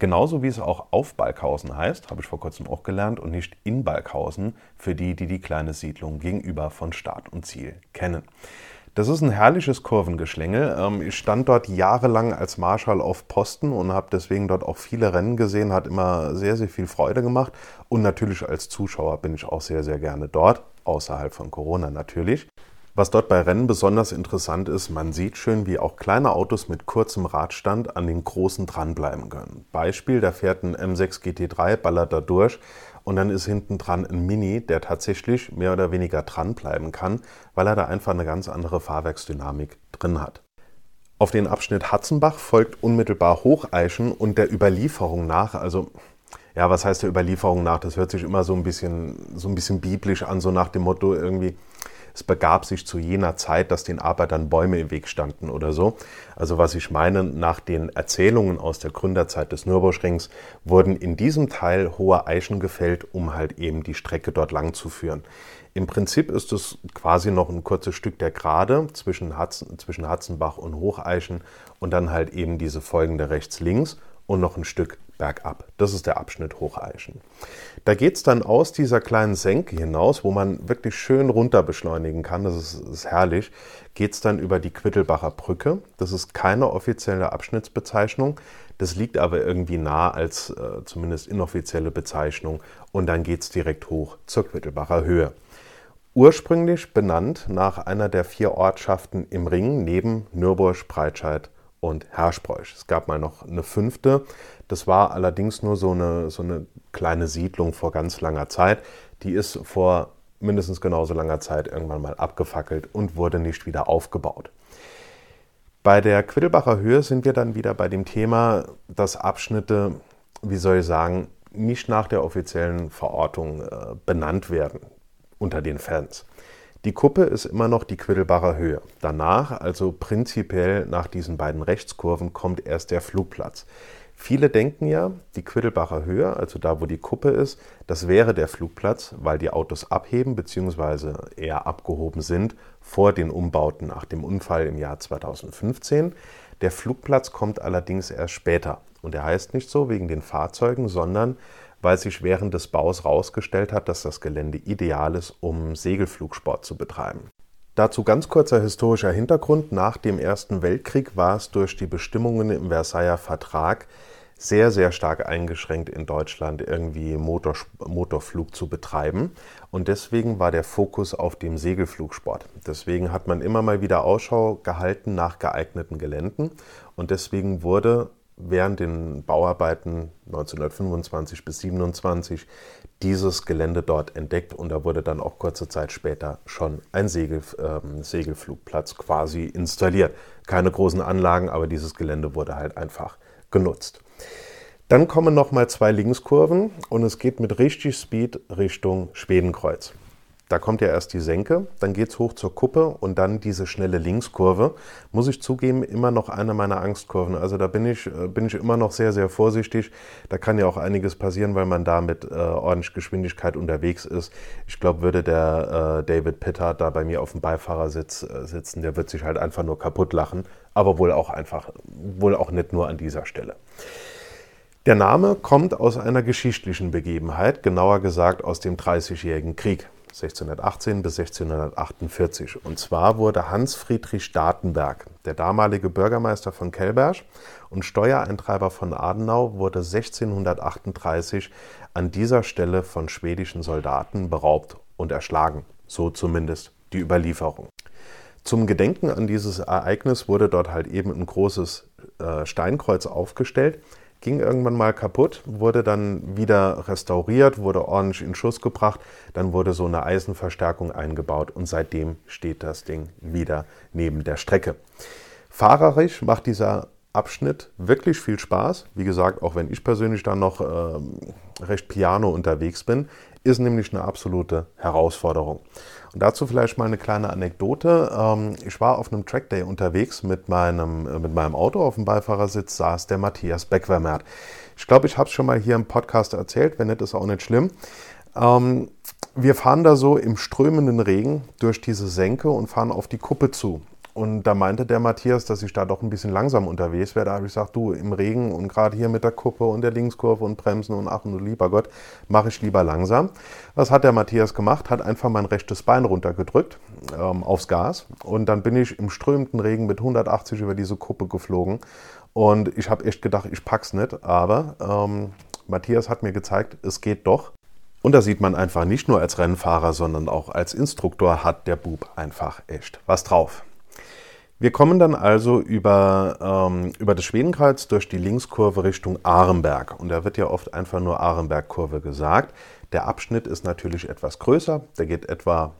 Genauso 0.00 0.42
wie 0.42 0.48
es 0.48 0.58
auch 0.58 0.88
auf 0.90 1.14
Balkhausen 1.14 1.76
heißt, 1.76 2.10
habe 2.10 2.22
ich 2.22 2.26
vor 2.26 2.40
kurzem 2.40 2.66
auch 2.66 2.82
gelernt, 2.82 3.20
und 3.20 3.30
nicht 3.30 3.56
in 3.62 3.84
Balkhausen, 3.84 4.56
für 4.78 4.96
die, 4.96 5.14
die 5.14 5.28
die 5.28 5.40
kleine 5.40 5.74
Siedlung 5.74 6.18
gegenüber 6.18 6.70
von 6.70 6.92
Start 6.92 7.32
und 7.32 7.46
Ziel 7.46 7.76
kennen. 7.92 8.24
Das 8.96 9.06
ist 9.06 9.20
ein 9.20 9.30
herrliches 9.30 9.84
Kurvengeschlängel. 9.84 10.76
Ähm, 10.76 11.00
ich 11.00 11.16
stand 11.16 11.48
dort 11.48 11.68
jahrelang 11.68 12.32
als 12.32 12.58
Marschall 12.58 13.00
auf 13.00 13.28
Posten 13.28 13.72
und 13.72 13.92
habe 13.92 14.08
deswegen 14.10 14.48
dort 14.48 14.64
auch 14.64 14.78
viele 14.78 15.14
Rennen 15.14 15.36
gesehen, 15.36 15.72
hat 15.72 15.86
immer 15.86 16.34
sehr, 16.34 16.56
sehr 16.56 16.68
viel 16.68 16.88
Freude 16.88 17.22
gemacht. 17.22 17.52
Und 17.88 18.02
natürlich 18.02 18.42
als 18.42 18.68
Zuschauer 18.68 19.18
bin 19.18 19.32
ich 19.34 19.44
auch 19.44 19.60
sehr, 19.60 19.84
sehr 19.84 20.00
gerne 20.00 20.28
dort, 20.28 20.64
außerhalb 20.82 21.32
von 21.32 21.52
Corona 21.52 21.90
natürlich. 21.90 22.48
Was 22.96 23.10
dort 23.10 23.28
bei 23.28 23.40
Rennen 23.42 23.68
besonders 23.68 24.10
interessant 24.10 24.68
ist, 24.68 24.90
man 24.90 25.12
sieht 25.12 25.36
schön, 25.36 25.64
wie 25.66 25.78
auch 25.78 25.94
kleine 25.94 26.32
Autos 26.32 26.68
mit 26.68 26.86
kurzem 26.86 27.26
Radstand 27.26 27.96
an 27.96 28.08
den 28.08 28.24
großen 28.24 28.66
dranbleiben 28.66 29.28
können. 29.28 29.64
Beispiel, 29.70 30.20
da 30.20 30.32
fährt 30.32 30.64
ein 30.64 30.74
M6 30.74 31.22
GT3, 31.22 31.76
ballert 31.76 32.12
da 32.12 32.20
durch 32.20 32.58
und 33.10 33.16
dann 33.16 33.28
ist 33.28 33.44
hinten 33.44 33.76
dran 33.76 34.06
ein 34.06 34.24
Mini, 34.24 34.64
der 34.64 34.80
tatsächlich 34.80 35.50
mehr 35.50 35.72
oder 35.72 35.90
weniger 35.90 36.22
dranbleiben 36.22 36.92
kann, 36.92 37.22
weil 37.56 37.66
er 37.66 37.74
da 37.74 37.86
einfach 37.86 38.12
eine 38.12 38.24
ganz 38.24 38.48
andere 38.48 38.78
Fahrwerksdynamik 38.78 39.78
drin 39.90 40.22
hat. 40.22 40.42
Auf 41.18 41.32
den 41.32 41.48
Abschnitt 41.48 41.90
Hatzenbach 41.90 42.36
folgt 42.36 42.84
unmittelbar 42.84 43.42
Hocheischen 43.42 44.12
und 44.12 44.38
der 44.38 44.52
Überlieferung 44.52 45.26
nach, 45.26 45.56
also 45.56 45.90
ja, 46.54 46.70
was 46.70 46.84
heißt 46.84 47.02
der 47.02 47.10
Überlieferung 47.10 47.64
nach? 47.64 47.80
Das 47.80 47.96
hört 47.96 48.12
sich 48.12 48.22
immer 48.22 48.44
so 48.44 48.54
ein 48.54 48.62
bisschen, 48.62 49.16
so 49.34 49.48
ein 49.48 49.56
bisschen 49.56 49.80
biblisch 49.80 50.22
an, 50.22 50.40
so 50.40 50.52
nach 50.52 50.68
dem 50.68 50.82
Motto 50.82 51.12
irgendwie, 51.12 51.56
es 52.14 52.22
begab 52.22 52.64
sich 52.64 52.86
zu 52.86 52.98
jener 52.98 53.36
Zeit, 53.36 53.70
dass 53.70 53.84
den 53.84 53.98
Arbeitern 53.98 54.48
Bäume 54.48 54.78
im 54.78 54.90
Weg 54.90 55.08
standen 55.08 55.50
oder 55.50 55.72
so. 55.72 55.96
Also 56.36 56.58
was 56.58 56.74
ich 56.74 56.90
meine, 56.90 57.24
nach 57.24 57.60
den 57.60 57.88
Erzählungen 57.90 58.58
aus 58.58 58.78
der 58.78 58.90
Gründerzeit 58.90 59.52
des 59.52 59.66
Nürburgrings 59.66 60.30
wurden 60.64 60.96
in 60.96 61.16
diesem 61.16 61.48
Teil 61.48 61.98
hohe 61.98 62.26
Eichen 62.26 62.60
gefällt, 62.60 63.14
um 63.14 63.34
halt 63.34 63.58
eben 63.58 63.82
die 63.82 63.94
Strecke 63.94 64.32
dort 64.32 64.52
lang 64.52 64.74
zu 64.74 64.88
führen. 64.88 65.24
Im 65.72 65.86
Prinzip 65.86 66.30
ist 66.30 66.52
es 66.52 66.78
quasi 66.94 67.30
noch 67.30 67.48
ein 67.48 67.62
kurzes 67.62 67.94
Stück 67.94 68.18
der 68.18 68.32
Gerade 68.32 68.88
zwischen, 68.92 69.36
Hatzen, 69.36 69.78
zwischen 69.78 70.08
Hatzenbach 70.08 70.56
und 70.56 70.74
Hocheichen 70.74 71.42
und 71.78 71.92
dann 71.92 72.10
halt 72.10 72.30
eben 72.30 72.58
diese 72.58 72.80
folgende 72.80 73.30
rechts-links 73.30 73.96
und 74.26 74.40
noch 74.40 74.56
ein 74.56 74.64
Stück 74.64 74.98
bergab. 75.16 75.68
Das 75.76 75.94
ist 75.94 76.06
der 76.06 76.16
Abschnitt 76.16 76.58
Hocheichen. 76.58 77.20
Da 77.84 77.94
geht 77.94 78.16
es 78.16 78.22
dann 78.22 78.42
aus 78.42 78.72
dieser 78.72 79.00
kleinen 79.00 79.34
Senke 79.34 79.76
hinaus, 79.76 80.22
wo 80.24 80.30
man 80.30 80.68
wirklich 80.68 80.94
schön 80.94 81.30
runter 81.30 81.62
beschleunigen 81.62 82.22
kann. 82.22 82.44
Das 82.44 82.56
ist, 82.56 82.80
ist 82.80 83.06
herrlich. 83.06 83.50
Geht 83.94 84.12
es 84.14 84.20
dann 84.20 84.38
über 84.38 84.60
die 84.60 84.70
Quittelbacher 84.70 85.30
Brücke. 85.30 85.78
Das 85.96 86.12
ist 86.12 86.34
keine 86.34 86.70
offizielle 86.70 87.32
Abschnittsbezeichnung. 87.32 88.38
Das 88.78 88.96
liegt 88.96 89.18
aber 89.18 89.44
irgendwie 89.44 89.78
nah 89.78 90.10
als 90.10 90.50
äh, 90.50 90.84
zumindest 90.84 91.26
inoffizielle 91.26 91.90
Bezeichnung. 91.90 92.62
Und 92.92 93.06
dann 93.06 93.22
geht 93.22 93.42
es 93.42 93.50
direkt 93.50 93.90
hoch 93.90 94.18
zur 94.26 94.46
Quittelbacher 94.46 95.04
Höhe. 95.04 95.32
Ursprünglich 96.14 96.92
benannt 96.92 97.46
nach 97.48 97.78
einer 97.78 98.08
der 98.08 98.24
vier 98.24 98.52
Ortschaften 98.52 99.26
im 99.30 99.46
Ring 99.46 99.84
neben 99.84 100.26
Nürburg, 100.32 100.88
Breitscheid 100.88 101.50
und 101.80 102.06
Herschbräuch. 102.10 102.74
Es 102.74 102.86
gab 102.86 103.06
mal 103.06 103.18
noch 103.18 103.46
eine 103.46 103.62
fünfte, 103.62 104.24
das 104.70 104.86
war 104.86 105.10
allerdings 105.10 105.64
nur 105.64 105.76
so 105.76 105.90
eine, 105.90 106.30
so 106.30 106.44
eine 106.44 106.66
kleine 106.92 107.26
Siedlung 107.26 107.72
vor 107.72 107.90
ganz 107.90 108.20
langer 108.20 108.48
Zeit. 108.48 108.78
Die 109.24 109.32
ist 109.32 109.58
vor 109.64 110.12
mindestens 110.38 110.80
genauso 110.80 111.12
langer 111.12 111.40
Zeit 111.40 111.66
irgendwann 111.66 112.02
mal 112.02 112.14
abgefackelt 112.14 112.88
und 112.92 113.16
wurde 113.16 113.40
nicht 113.40 113.66
wieder 113.66 113.88
aufgebaut. 113.88 114.50
Bei 115.82 116.00
der 116.00 116.22
Quiddelbacher 116.22 116.78
Höhe 116.78 117.02
sind 117.02 117.24
wir 117.24 117.32
dann 117.32 117.56
wieder 117.56 117.74
bei 117.74 117.88
dem 117.88 118.04
Thema, 118.04 118.64
dass 118.86 119.16
Abschnitte, 119.16 119.96
wie 120.42 120.56
soll 120.56 120.78
ich 120.78 120.86
sagen, 120.86 121.26
nicht 121.50 121.88
nach 121.88 122.06
der 122.06 122.22
offiziellen 122.22 122.90
Verortung 122.90 123.62
äh, 123.62 123.96
benannt 124.06 124.50
werden 124.50 124.80
unter 125.38 125.62
den 125.62 125.78
Fans. 125.78 126.26
Die 126.84 126.92
Kuppe 126.92 127.24
ist 127.24 127.44
immer 127.44 127.66
noch 127.66 127.82
die 127.82 127.96
Quiddelbacher 127.96 128.56
Höhe. 128.56 128.82
Danach, 129.00 129.50
also 129.50 129.90
prinzipiell 129.90 130.86
nach 130.86 131.08
diesen 131.08 131.36
beiden 131.36 131.62
Rechtskurven, 131.62 132.32
kommt 132.32 132.66
erst 132.66 132.92
der 132.92 133.00
Flugplatz. 133.00 133.66
Viele 134.22 134.50
denken 134.50 134.86
ja, 134.86 135.12
die 135.34 135.42
Quiddelbacher 135.42 136.04
Höhe, 136.04 136.36
also 136.36 136.58
da, 136.58 136.78
wo 136.78 136.84
die 136.84 136.98
Kuppe 136.98 137.30
ist, 137.30 137.58
das 137.86 138.06
wäre 138.06 138.34
der 138.34 138.48
Flugplatz, 138.48 139.14
weil 139.18 139.38
die 139.38 139.48
Autos 139.48 139.90
abheben 139.90 140.36
bzw. 140.36 141.14
eher 141.36 141.66
abgehoben 141.66 142.20
sind 142.20 142.54
vor 142.82 143.14
den 143.14 143.30
Umbauten 143.30 143.88
nach 143.88 144.04
dem 144.04 144.22
Unfall 144.22 144.66
im 144.66 144.76
Jahr 144.76 145.00
2015. 145.00 146.14
Der 146.60 146.70
Flugplatz 146.70 147.32
kommt 147.32 147.62
allerdings 147.62 148.10
erst 148.10 148.34
später. 148.34 148.82
Und 149.00 149.14
er 149.14 149.24
heißt 149.24 149.54
nicht 149.54 149.70
so 149.70 149.88
wegen 149.88 150.06
den 150.06 150.20
Fahrzeugen, 150.20 150.88
sondern 150.88 151.38
weil 151.80 151.96
sich 151.96 152.22
während 152.22 152.52
des 152.52 152.68
Baus 152.68 153.04
herausgestellt 153.04 153.72
hat, 153.72 153.88
dass 153.88 154.02
das 154.02 154.20
Gelände 154.20 154.58
ideal 154.58 155.14
ist, 155.14 155.34
um 155.40 155.74
Segelflugsport 155.74 156.66
zu 156.66 156.76
betreiben. 156.76 157.30
Dazu 157.74 158.04
ganz 158.04 158.28
kurzer 158.28 158.60
historischer 158.60 159.12
Hintergrund. 159.12 159.72
Nach 159.72 159.96
dem 159.96 160.18
Ersten 160.18 160.60
Weltkrieg 160.60 161.16
war 161.16 161.36
es 161.36 161.50
durch 161.50 161.76
die 161.76 161.86
Bestimmungen 161.86 162.50
im 162.50 162.68
Versailler 162.68 163.16
Vertrag 163.16 163.86
sehr, 164.40 164.70
sehr 164.70 164.90
stark 164.90 165.28
eingeschränkt 165.28 165.90
in 165.90 166.06
Deutschland, 166.06 166.62
irgendwie 166.62 167.18
Motor, 167.18 167.56
Motorflug 167.78 168.54
zu 168.54 168.68
betreiben. 168.68 169.32
Und 169.70 169.86
deswegen 169.86 170.38
war 170.38 170.50
der 170.50 170.64
Fokus 170.64 171.12
auf 171.12 171.36
dem 171.36 171.58
Segelflugsport. 171.58 172.46
Deswegen 172.66 173.12
hat 173.12 173.28
man 173.28 173.42
immer 173.42 173.60
mal 173.60 173.82
wieder 173.82 174.02
Ausschau 174.02 174.54
gehalten 174.54 175.14
nach 175.14 175.38
geeigneten 175.38 175.98
Geländen. 175.98 176.52
Und 176.96 177.10
deswegen 177.10 177.62
wurde 177.62 178.08
während 178.38 178.80
den 178.80 179.24
Bauarbeiten 179.24 180.10
1925 180.28 181.44
bis 181.44 181.58
27 181.58 182.46
dieses 183.02 183.44
Gelände 183.44 183.82
dort 183.82 184.16
entdeckt 184.16 184.54
und 184.54 184.70
da 184.70 184.84
wurde 184.84 185.02
dann 185.02 185.20
auch 185.20 185.38
kurze 185.38 185.68
Zeit 185.68 185.92
später 185.92 186.38
schon 186.46 186.80
ein 186.92 187.08
Segel, 187.08 187.42
äh, 187.58 188.02
Segelflugplatz 188.02 188.94
quasi 188.94 189.44
installiert. 189.44 190.14
Keine 190.46 190.70
großen 190.70 191.02
Anlagen, 191.02 191.50
aber 191.50 191.66
dieses 191.66 191.94
Gelände 191.94 192.34
wurde 192.34 192.56
halt 192.56 192.78
einfach 192.78 193.18
genutzt. 193.50 194.00
Dann 194.88 195.06
kommen 195.06 195.34
nochmal 195.34 195.68
zwei 195.68 195.92
Linkskurven 195.92 196.72
und 196.88 197.04
es 197.04 197.18
geht 197.18 197.38
mit 197.38 197.58
richtig 197.58 197.96
Speed 197.96 198.40
Richtung 198.50 199.10
Schwedenkreuz. 199.12 199.92
Da 200.50 200.58
kommt 200.58 200.80
ja 200.80 200.88
erst 200.88 201.12
die 201.12 201.20
Senke, 201.20 201.68
dann 201.78 201.92
geht 201.92 202.08
es 202.08 202.18
hoch 202.18 202.32
zur 202.32 202.52
Kuppe 202.52 202.88
und 202.88 203.20
dann 203.20 203.38
diese 203.38 203.68
schnelle 203.68 203.98
Linkskurve. 203.98 204.74
Muss 205.12 205.28
ich 205.28 205.40
zugeben, 205.40 205.84
immer 205.84 206.10
noch 206.10 206.28
eine 206.28 206.54
meiner 206.54 206.80
Angstkurven. 206.82 207.36
Also 207.36 207.56
da 207.56 207.68
bin 207.68 207.86
ich, 207.86 208.08
äh, 208.08 208.26
bin 208.26 208.46
ich 208.46 208.54
immer 208.54 208.76
noch 208.76 208.90
sehr, 208.90 209.12
sehr 209.12 209.28
vorsichtig. 209.28 209.92
Da 210.28 210.38
kann 210.38 210.58
ja 210.58 210.66
auch 210.66 210.76
einiges 210.76 211.14
passieren, 211.14 211.54
weil 211.54 211.66
man 211.66 211.84
da 211.84 212.00
mit 212.00 212.24
äh, 212.24 212.34
ordentlich 212.34 212.94
Geschwindigkeit 212.94 213.56
unterwegs 213.56 214.04
ist. 214.04 214.32
Ich 214.66 214.80
glaube, 214.80 215.02
würde 215.02 215.22
der 215.22 216.00
äh, 216.00 216.04
David 216.04 216.40
Pitter 216.40 216.74
da 216.74 216.90
bei 216.90 217.04
mir 217.04 217.22
auf 217.22 217.30
dem 217.30 217.40
Beifahrersitz 217.40 218.24
äh, 218.24 218.44
sitzen, 218.44 218.82
der 218.82 218.96
wird 218.96 219.08
sich 219.08 219.22
halt 219.22 219.38
einfach 219.38 219.62
nur 219.62 219.78
kaputt 219.78 220.12
lachen. 220.12 220.42
Aber 220.74 220.98
wohl 220.98 221.12
auch 221.12 221.30
einfach, 221.30 221.70
wohl 221.84 222.34
auch 222.34 222.50
nicht 222.50 222.72
nur 222.72 222.88
an 222.88 222.96
dieser 222.96 223.24
Stelle. 223.24 223.54
Der 224.84 224.96
Name 224.96 225.36
kommt 225.36 225.78
aus 225.78 225.96
einer 225.96 226.24
geschichtlichen 226.24 226.90
Begebenheit, 226.90 227.62
genauer 227.62 228.00
gesagt 228.00 228.42
aus 228.42 228.58
dem 228.58 228.76
Dreißigjährigen 228.76 229.54
Krieg. 229.54 229.88
1618 230.10 231.02
bis 231.02 231.18
1648. 231.18 232.64
Und 232.64 232.78
zwar 232.78 233.16
wurde 233.16 233.50
Hans 233.50 233.74
Friedrich 233.74 234.24
Startenberg, 234.24 235.06
der 235.24 235.34
damalige 235.34 235.88
Bürgermeister 235.88 236.52
von 236.52 236.70
Kelberg 236.70 237.18
und 237.70 237.84
Steuereintreiber 237.84 238.70
von 238.70 238.92
Adenau, 238.92 239.54
wurde 239.54 239.80
1638 239.80 241.50
an 241.94 242.10
dieser 242.10 242.42
Stelle 242.42 242.82
von 242.82 243.08
schwedischen 243.08 243.62
Soldaten 243.62 244.30
beraubt 244.30 244.76
und 244.96 245.12
erschlagen. 245.12 245.64
So 245.86 246.10
zumindest 246.10 246.72
die 246.92 246.98
Überlieferung. 246.98 247.68
Zum 248.44 248.66
Gedenken 248.66 249.10
an 249.10 249.26
dieses 249.26 249.58
Ereignis 249.58 250.28
wurde 250.28 250.48
dort 250.48 250.70
halt 250.70 250.86
eben 250.86 251.12
ein 251.12 251.26
großes 251.26 251.88
äh, 252.18 252.46
Steinkreuz 252.46 253.06
aufgestellt, 253.06 253.82
ging 254.20 254.40
irgendwann 254.40 254.76
mal 254.76 254.92
kaputt, 254.92 255.42
wurde 255.46 255.82
dann 255.82 256.36
wieder 256.36 256.88
restauriert, 256.88 257.58
wurde 257.58 257.86
ordentlich 257.86 258.22
in 258.22 258.34
Schuss 258.34 258.60
gebracht, 258.60 259.00
dann 259.32 259.52
wurde 259.52 259.72
so 259.72 259.86
eine 259.86 260.04
Eisenverstärkung 260.04 260.92
eingebaut 260.92 261.50
und 261.50 261.66
seitdem 261.66 262.16
steht 262.26 262.62
das 262.62 262.84
Ding 262.84 263.08
wieder 263.20 263.64
neben 263.92 264.24
der 264.24 264.36
Strecke. 264.36 264.76
Fahrerisch 265.48 266.22
macht 266.22 266.46
dieser 266.46 266.88
Abschnitt 267.12 267.70
wirklich 267.76 268.20
viel 268.20 268.38
Spaß. 268.38 268.86
Wie 268.94 269.04
gesagt, 269.04 269.42
auch 269.42 269.56
wenn 269.56 269.70
ich 269.72 269.82
persönlich 269.82 270.22
dann 270.22 270.38
noch 270.38 270.60
äh, 270.60 271.64
recht 271.64 271.88
piano 271.88 272.30
unterwegs 272.30 272.84
bin, 272.84 273.08
ist 273.50 273.58
nämlich 273.58 273.92
eine 273.92 274.04
absolute 274.04 274.66
Herausforderung. 274.76 275.60
Und 276.12 276.22
dazu 276.22 276.46
vielleicht 276.46 276.78
mal 276.78 276.86
eine 276.86 276.98
kleine 276.98 277.30
Anekdote. 277.30 278.10
Ähm, 278.16 278.56
ich 278.66 278.80
war 278.80 278.98
auf 278.98 279.12
einem 279.12 279.26
Trackday 279.26 279.62
unterwegs 279.62 280.22
mit 280.22 280.48
meinem, 280.48 281.06
äh, 281.06 281.18
mit 281.18 281.34
meinem 281.34 281.54
Auto. 281.54 281.82
Auf 281.82 281.94
dem 281.94 282.04
Beifahrersitz 282.04 282.76
saß 282.76 283.06
der 283.06 283.18
Matthias 283.18 283.64
Beckwermert. 283.64 284.24
Ich 284.76 284.86
glaube, 284.86 285.06
ich 285.06 285.18
habe 285.18 285.28
es 285.28 285.32
schon 285.32 285.46
mal 285.46 285.58
hier 285.58 285.76
im 285.76 285.84
Podcast 285.84 286.32
erzählt. 286.32 286.78
Wenn 286.78 286.88
nicht, 286.88 287.02
ist 287.02 287.14
auch 287.14 287.26
nicht 287.26 287.42
schlimm. 287.42 287.70
Ähm, 288.34 288.90
wir 289.34 289.54
fahren 289.54 289.84
da 289.84 289.94
so 289.94 290.16
im 290.16 290.36
strömenden 290.36 291.00
Regen 291.00 291.42
durch 291.60 291.80
diese 291.80 292.08
Senke 292.08 292.50
und 292.50 292.66
fahren 292.66 292.90
auf 292.90 293.06
die 293.06 293.18
Kuppe 293.18 293.50
zu. 293.50 293.80
Und 294.20 294.42
da 294.42 294.54
meinte 294.54 294.84
der 294.84 295.00
Matthias, 295.00 295.46
dass 295.46 295.62
ich 295.62 295.72
da 295.72 295.86
doch 295.86 296.02
ein 296.02 296.10
bisschen 296.10 296.30
langsam 296.30 296.68
unterwegs 296.68 297.16
wäre. 297.16 297.24
Da 297.24 297.32
habe 297.32 297.46
ich 297.46 297.54
gesagt, 297.54 297.74
du, 297.74 297.92
im 297.92 298.12
Regen 298.12 298.52
und 298.52 298.68
gerade 298.68 298.94
hier 298.94 299.08
mit 299.08 299.24
der 299.24 299.30
Kuppe 299.30 299.64
und 299.64 299.80
der 299.80 299.92
Linkskurve 299.92 300.44
und 300.44 300.58
Bremsen 300.58 300.94
und 300.94 301.08
ach 301.08 301.24
und 301.24 301.42
lieber 301.42 301.70
Gott, 301.70 301.88
mache 302.28 302.48
ich 302.48 302.60
lieber 302.60 302.84
langsam. 302.84 303.30
Was 303.74 303.90
hat 303.90 304.04
der 304.04 304.12
Matthias 304.12 304.52
gemacht? 304.52 304.90
Hat 304.90 305.00
einfach 305.00 305.30
mein 305.30 305.46
rechtes 305.46 305.82
Bein 305.82 306.04
runtergedrückt 306.04 306.78
ähm, 307.18 307.42
aufs 307.42 307.66
Gas. 307.66 308.04
Und 308.22 308.44
dann 308.44 308.62
bin 308.62 308.76
ich 308.76 308.98
im 308.98 309.08
strömenden 309.08 309.58
Regen 309.58 309.86
mit 309.86 310.00
180 310.00 310.60
über 310.60 310.74
diese 310.74 310.96
Kuppe 310.96 311.26
geflogen. 311.26 311.78
Und 312.34 312.76
ich 312.76 312.90
habe 312.90 313.06
echt 313.06 313.22
gedacht, 313.22 313.48
ich 313.50 313.64
pack's 313.64 313.94
nicht. 313.94 314.22
Aber 314.22 314.74
ähm, 314.80 315.30
Matthias 315.66 316.10
hat 316.10 316.22
mir 316.22 316.32
gezeigt, 316.32 316.76
es 316.82 317.00
geht 317.00 317.26
doch. 317.26 317.52
Und 318.02 318.12
da 318.12 318.20
sieht 318.20 318.42
man 318.42 318.54
einfach 318.54 318.84
nicht 318.84 319.08
nur 319.08 319.18
als 319.18 319.38
Rennfahrer, 319.38 319.94
sondern 319.94 320.28
auch 320.28 320.50
als 320.50 320.74
Instruktor 320.74 321.42
hat 321.42 321.66
der 321.66 321.76
Bub 321.76 322.10
einfach 322.16 322.60
echt 322.66 323.00
was 323.06 323.24
drauf. 323.24 323.62
Wir 324.62 324.72
kommen 324.72 324.98
dann 324.98 325.14
also 325.14 325.58
über, 325.58 326.36
ähm, 326.70 326.92
über 326.98 327.14
das 327.14 327.24
Schwedenkreuz 327.24 327.88
durch 327.88 328.10
die 328.10 328.18
Linkskurve 328.18 328.84
Richtung 328.84 329.18
Arenberg. 329.22 329.98
Und 329.98 330.10
da 330.10 330.22
wird 330.22 330.36
ja 330.36 330.48
oft 330.48 330.74
einfach 330.74 331.00
nur 331.00 331.18
Arenbergkurve 331.18 332.02
gesagt. 332.02 332.54
Der 332.92 333.06
Abschnitt 333.06 333.46
ist 333.46 333.64
natürlich 333.64 334.10
etwas 334.10 334.38
größer. 334.38 334.82
Der 334.98 335.06
geht 335.06 335.30
etwa, 335.30 335.72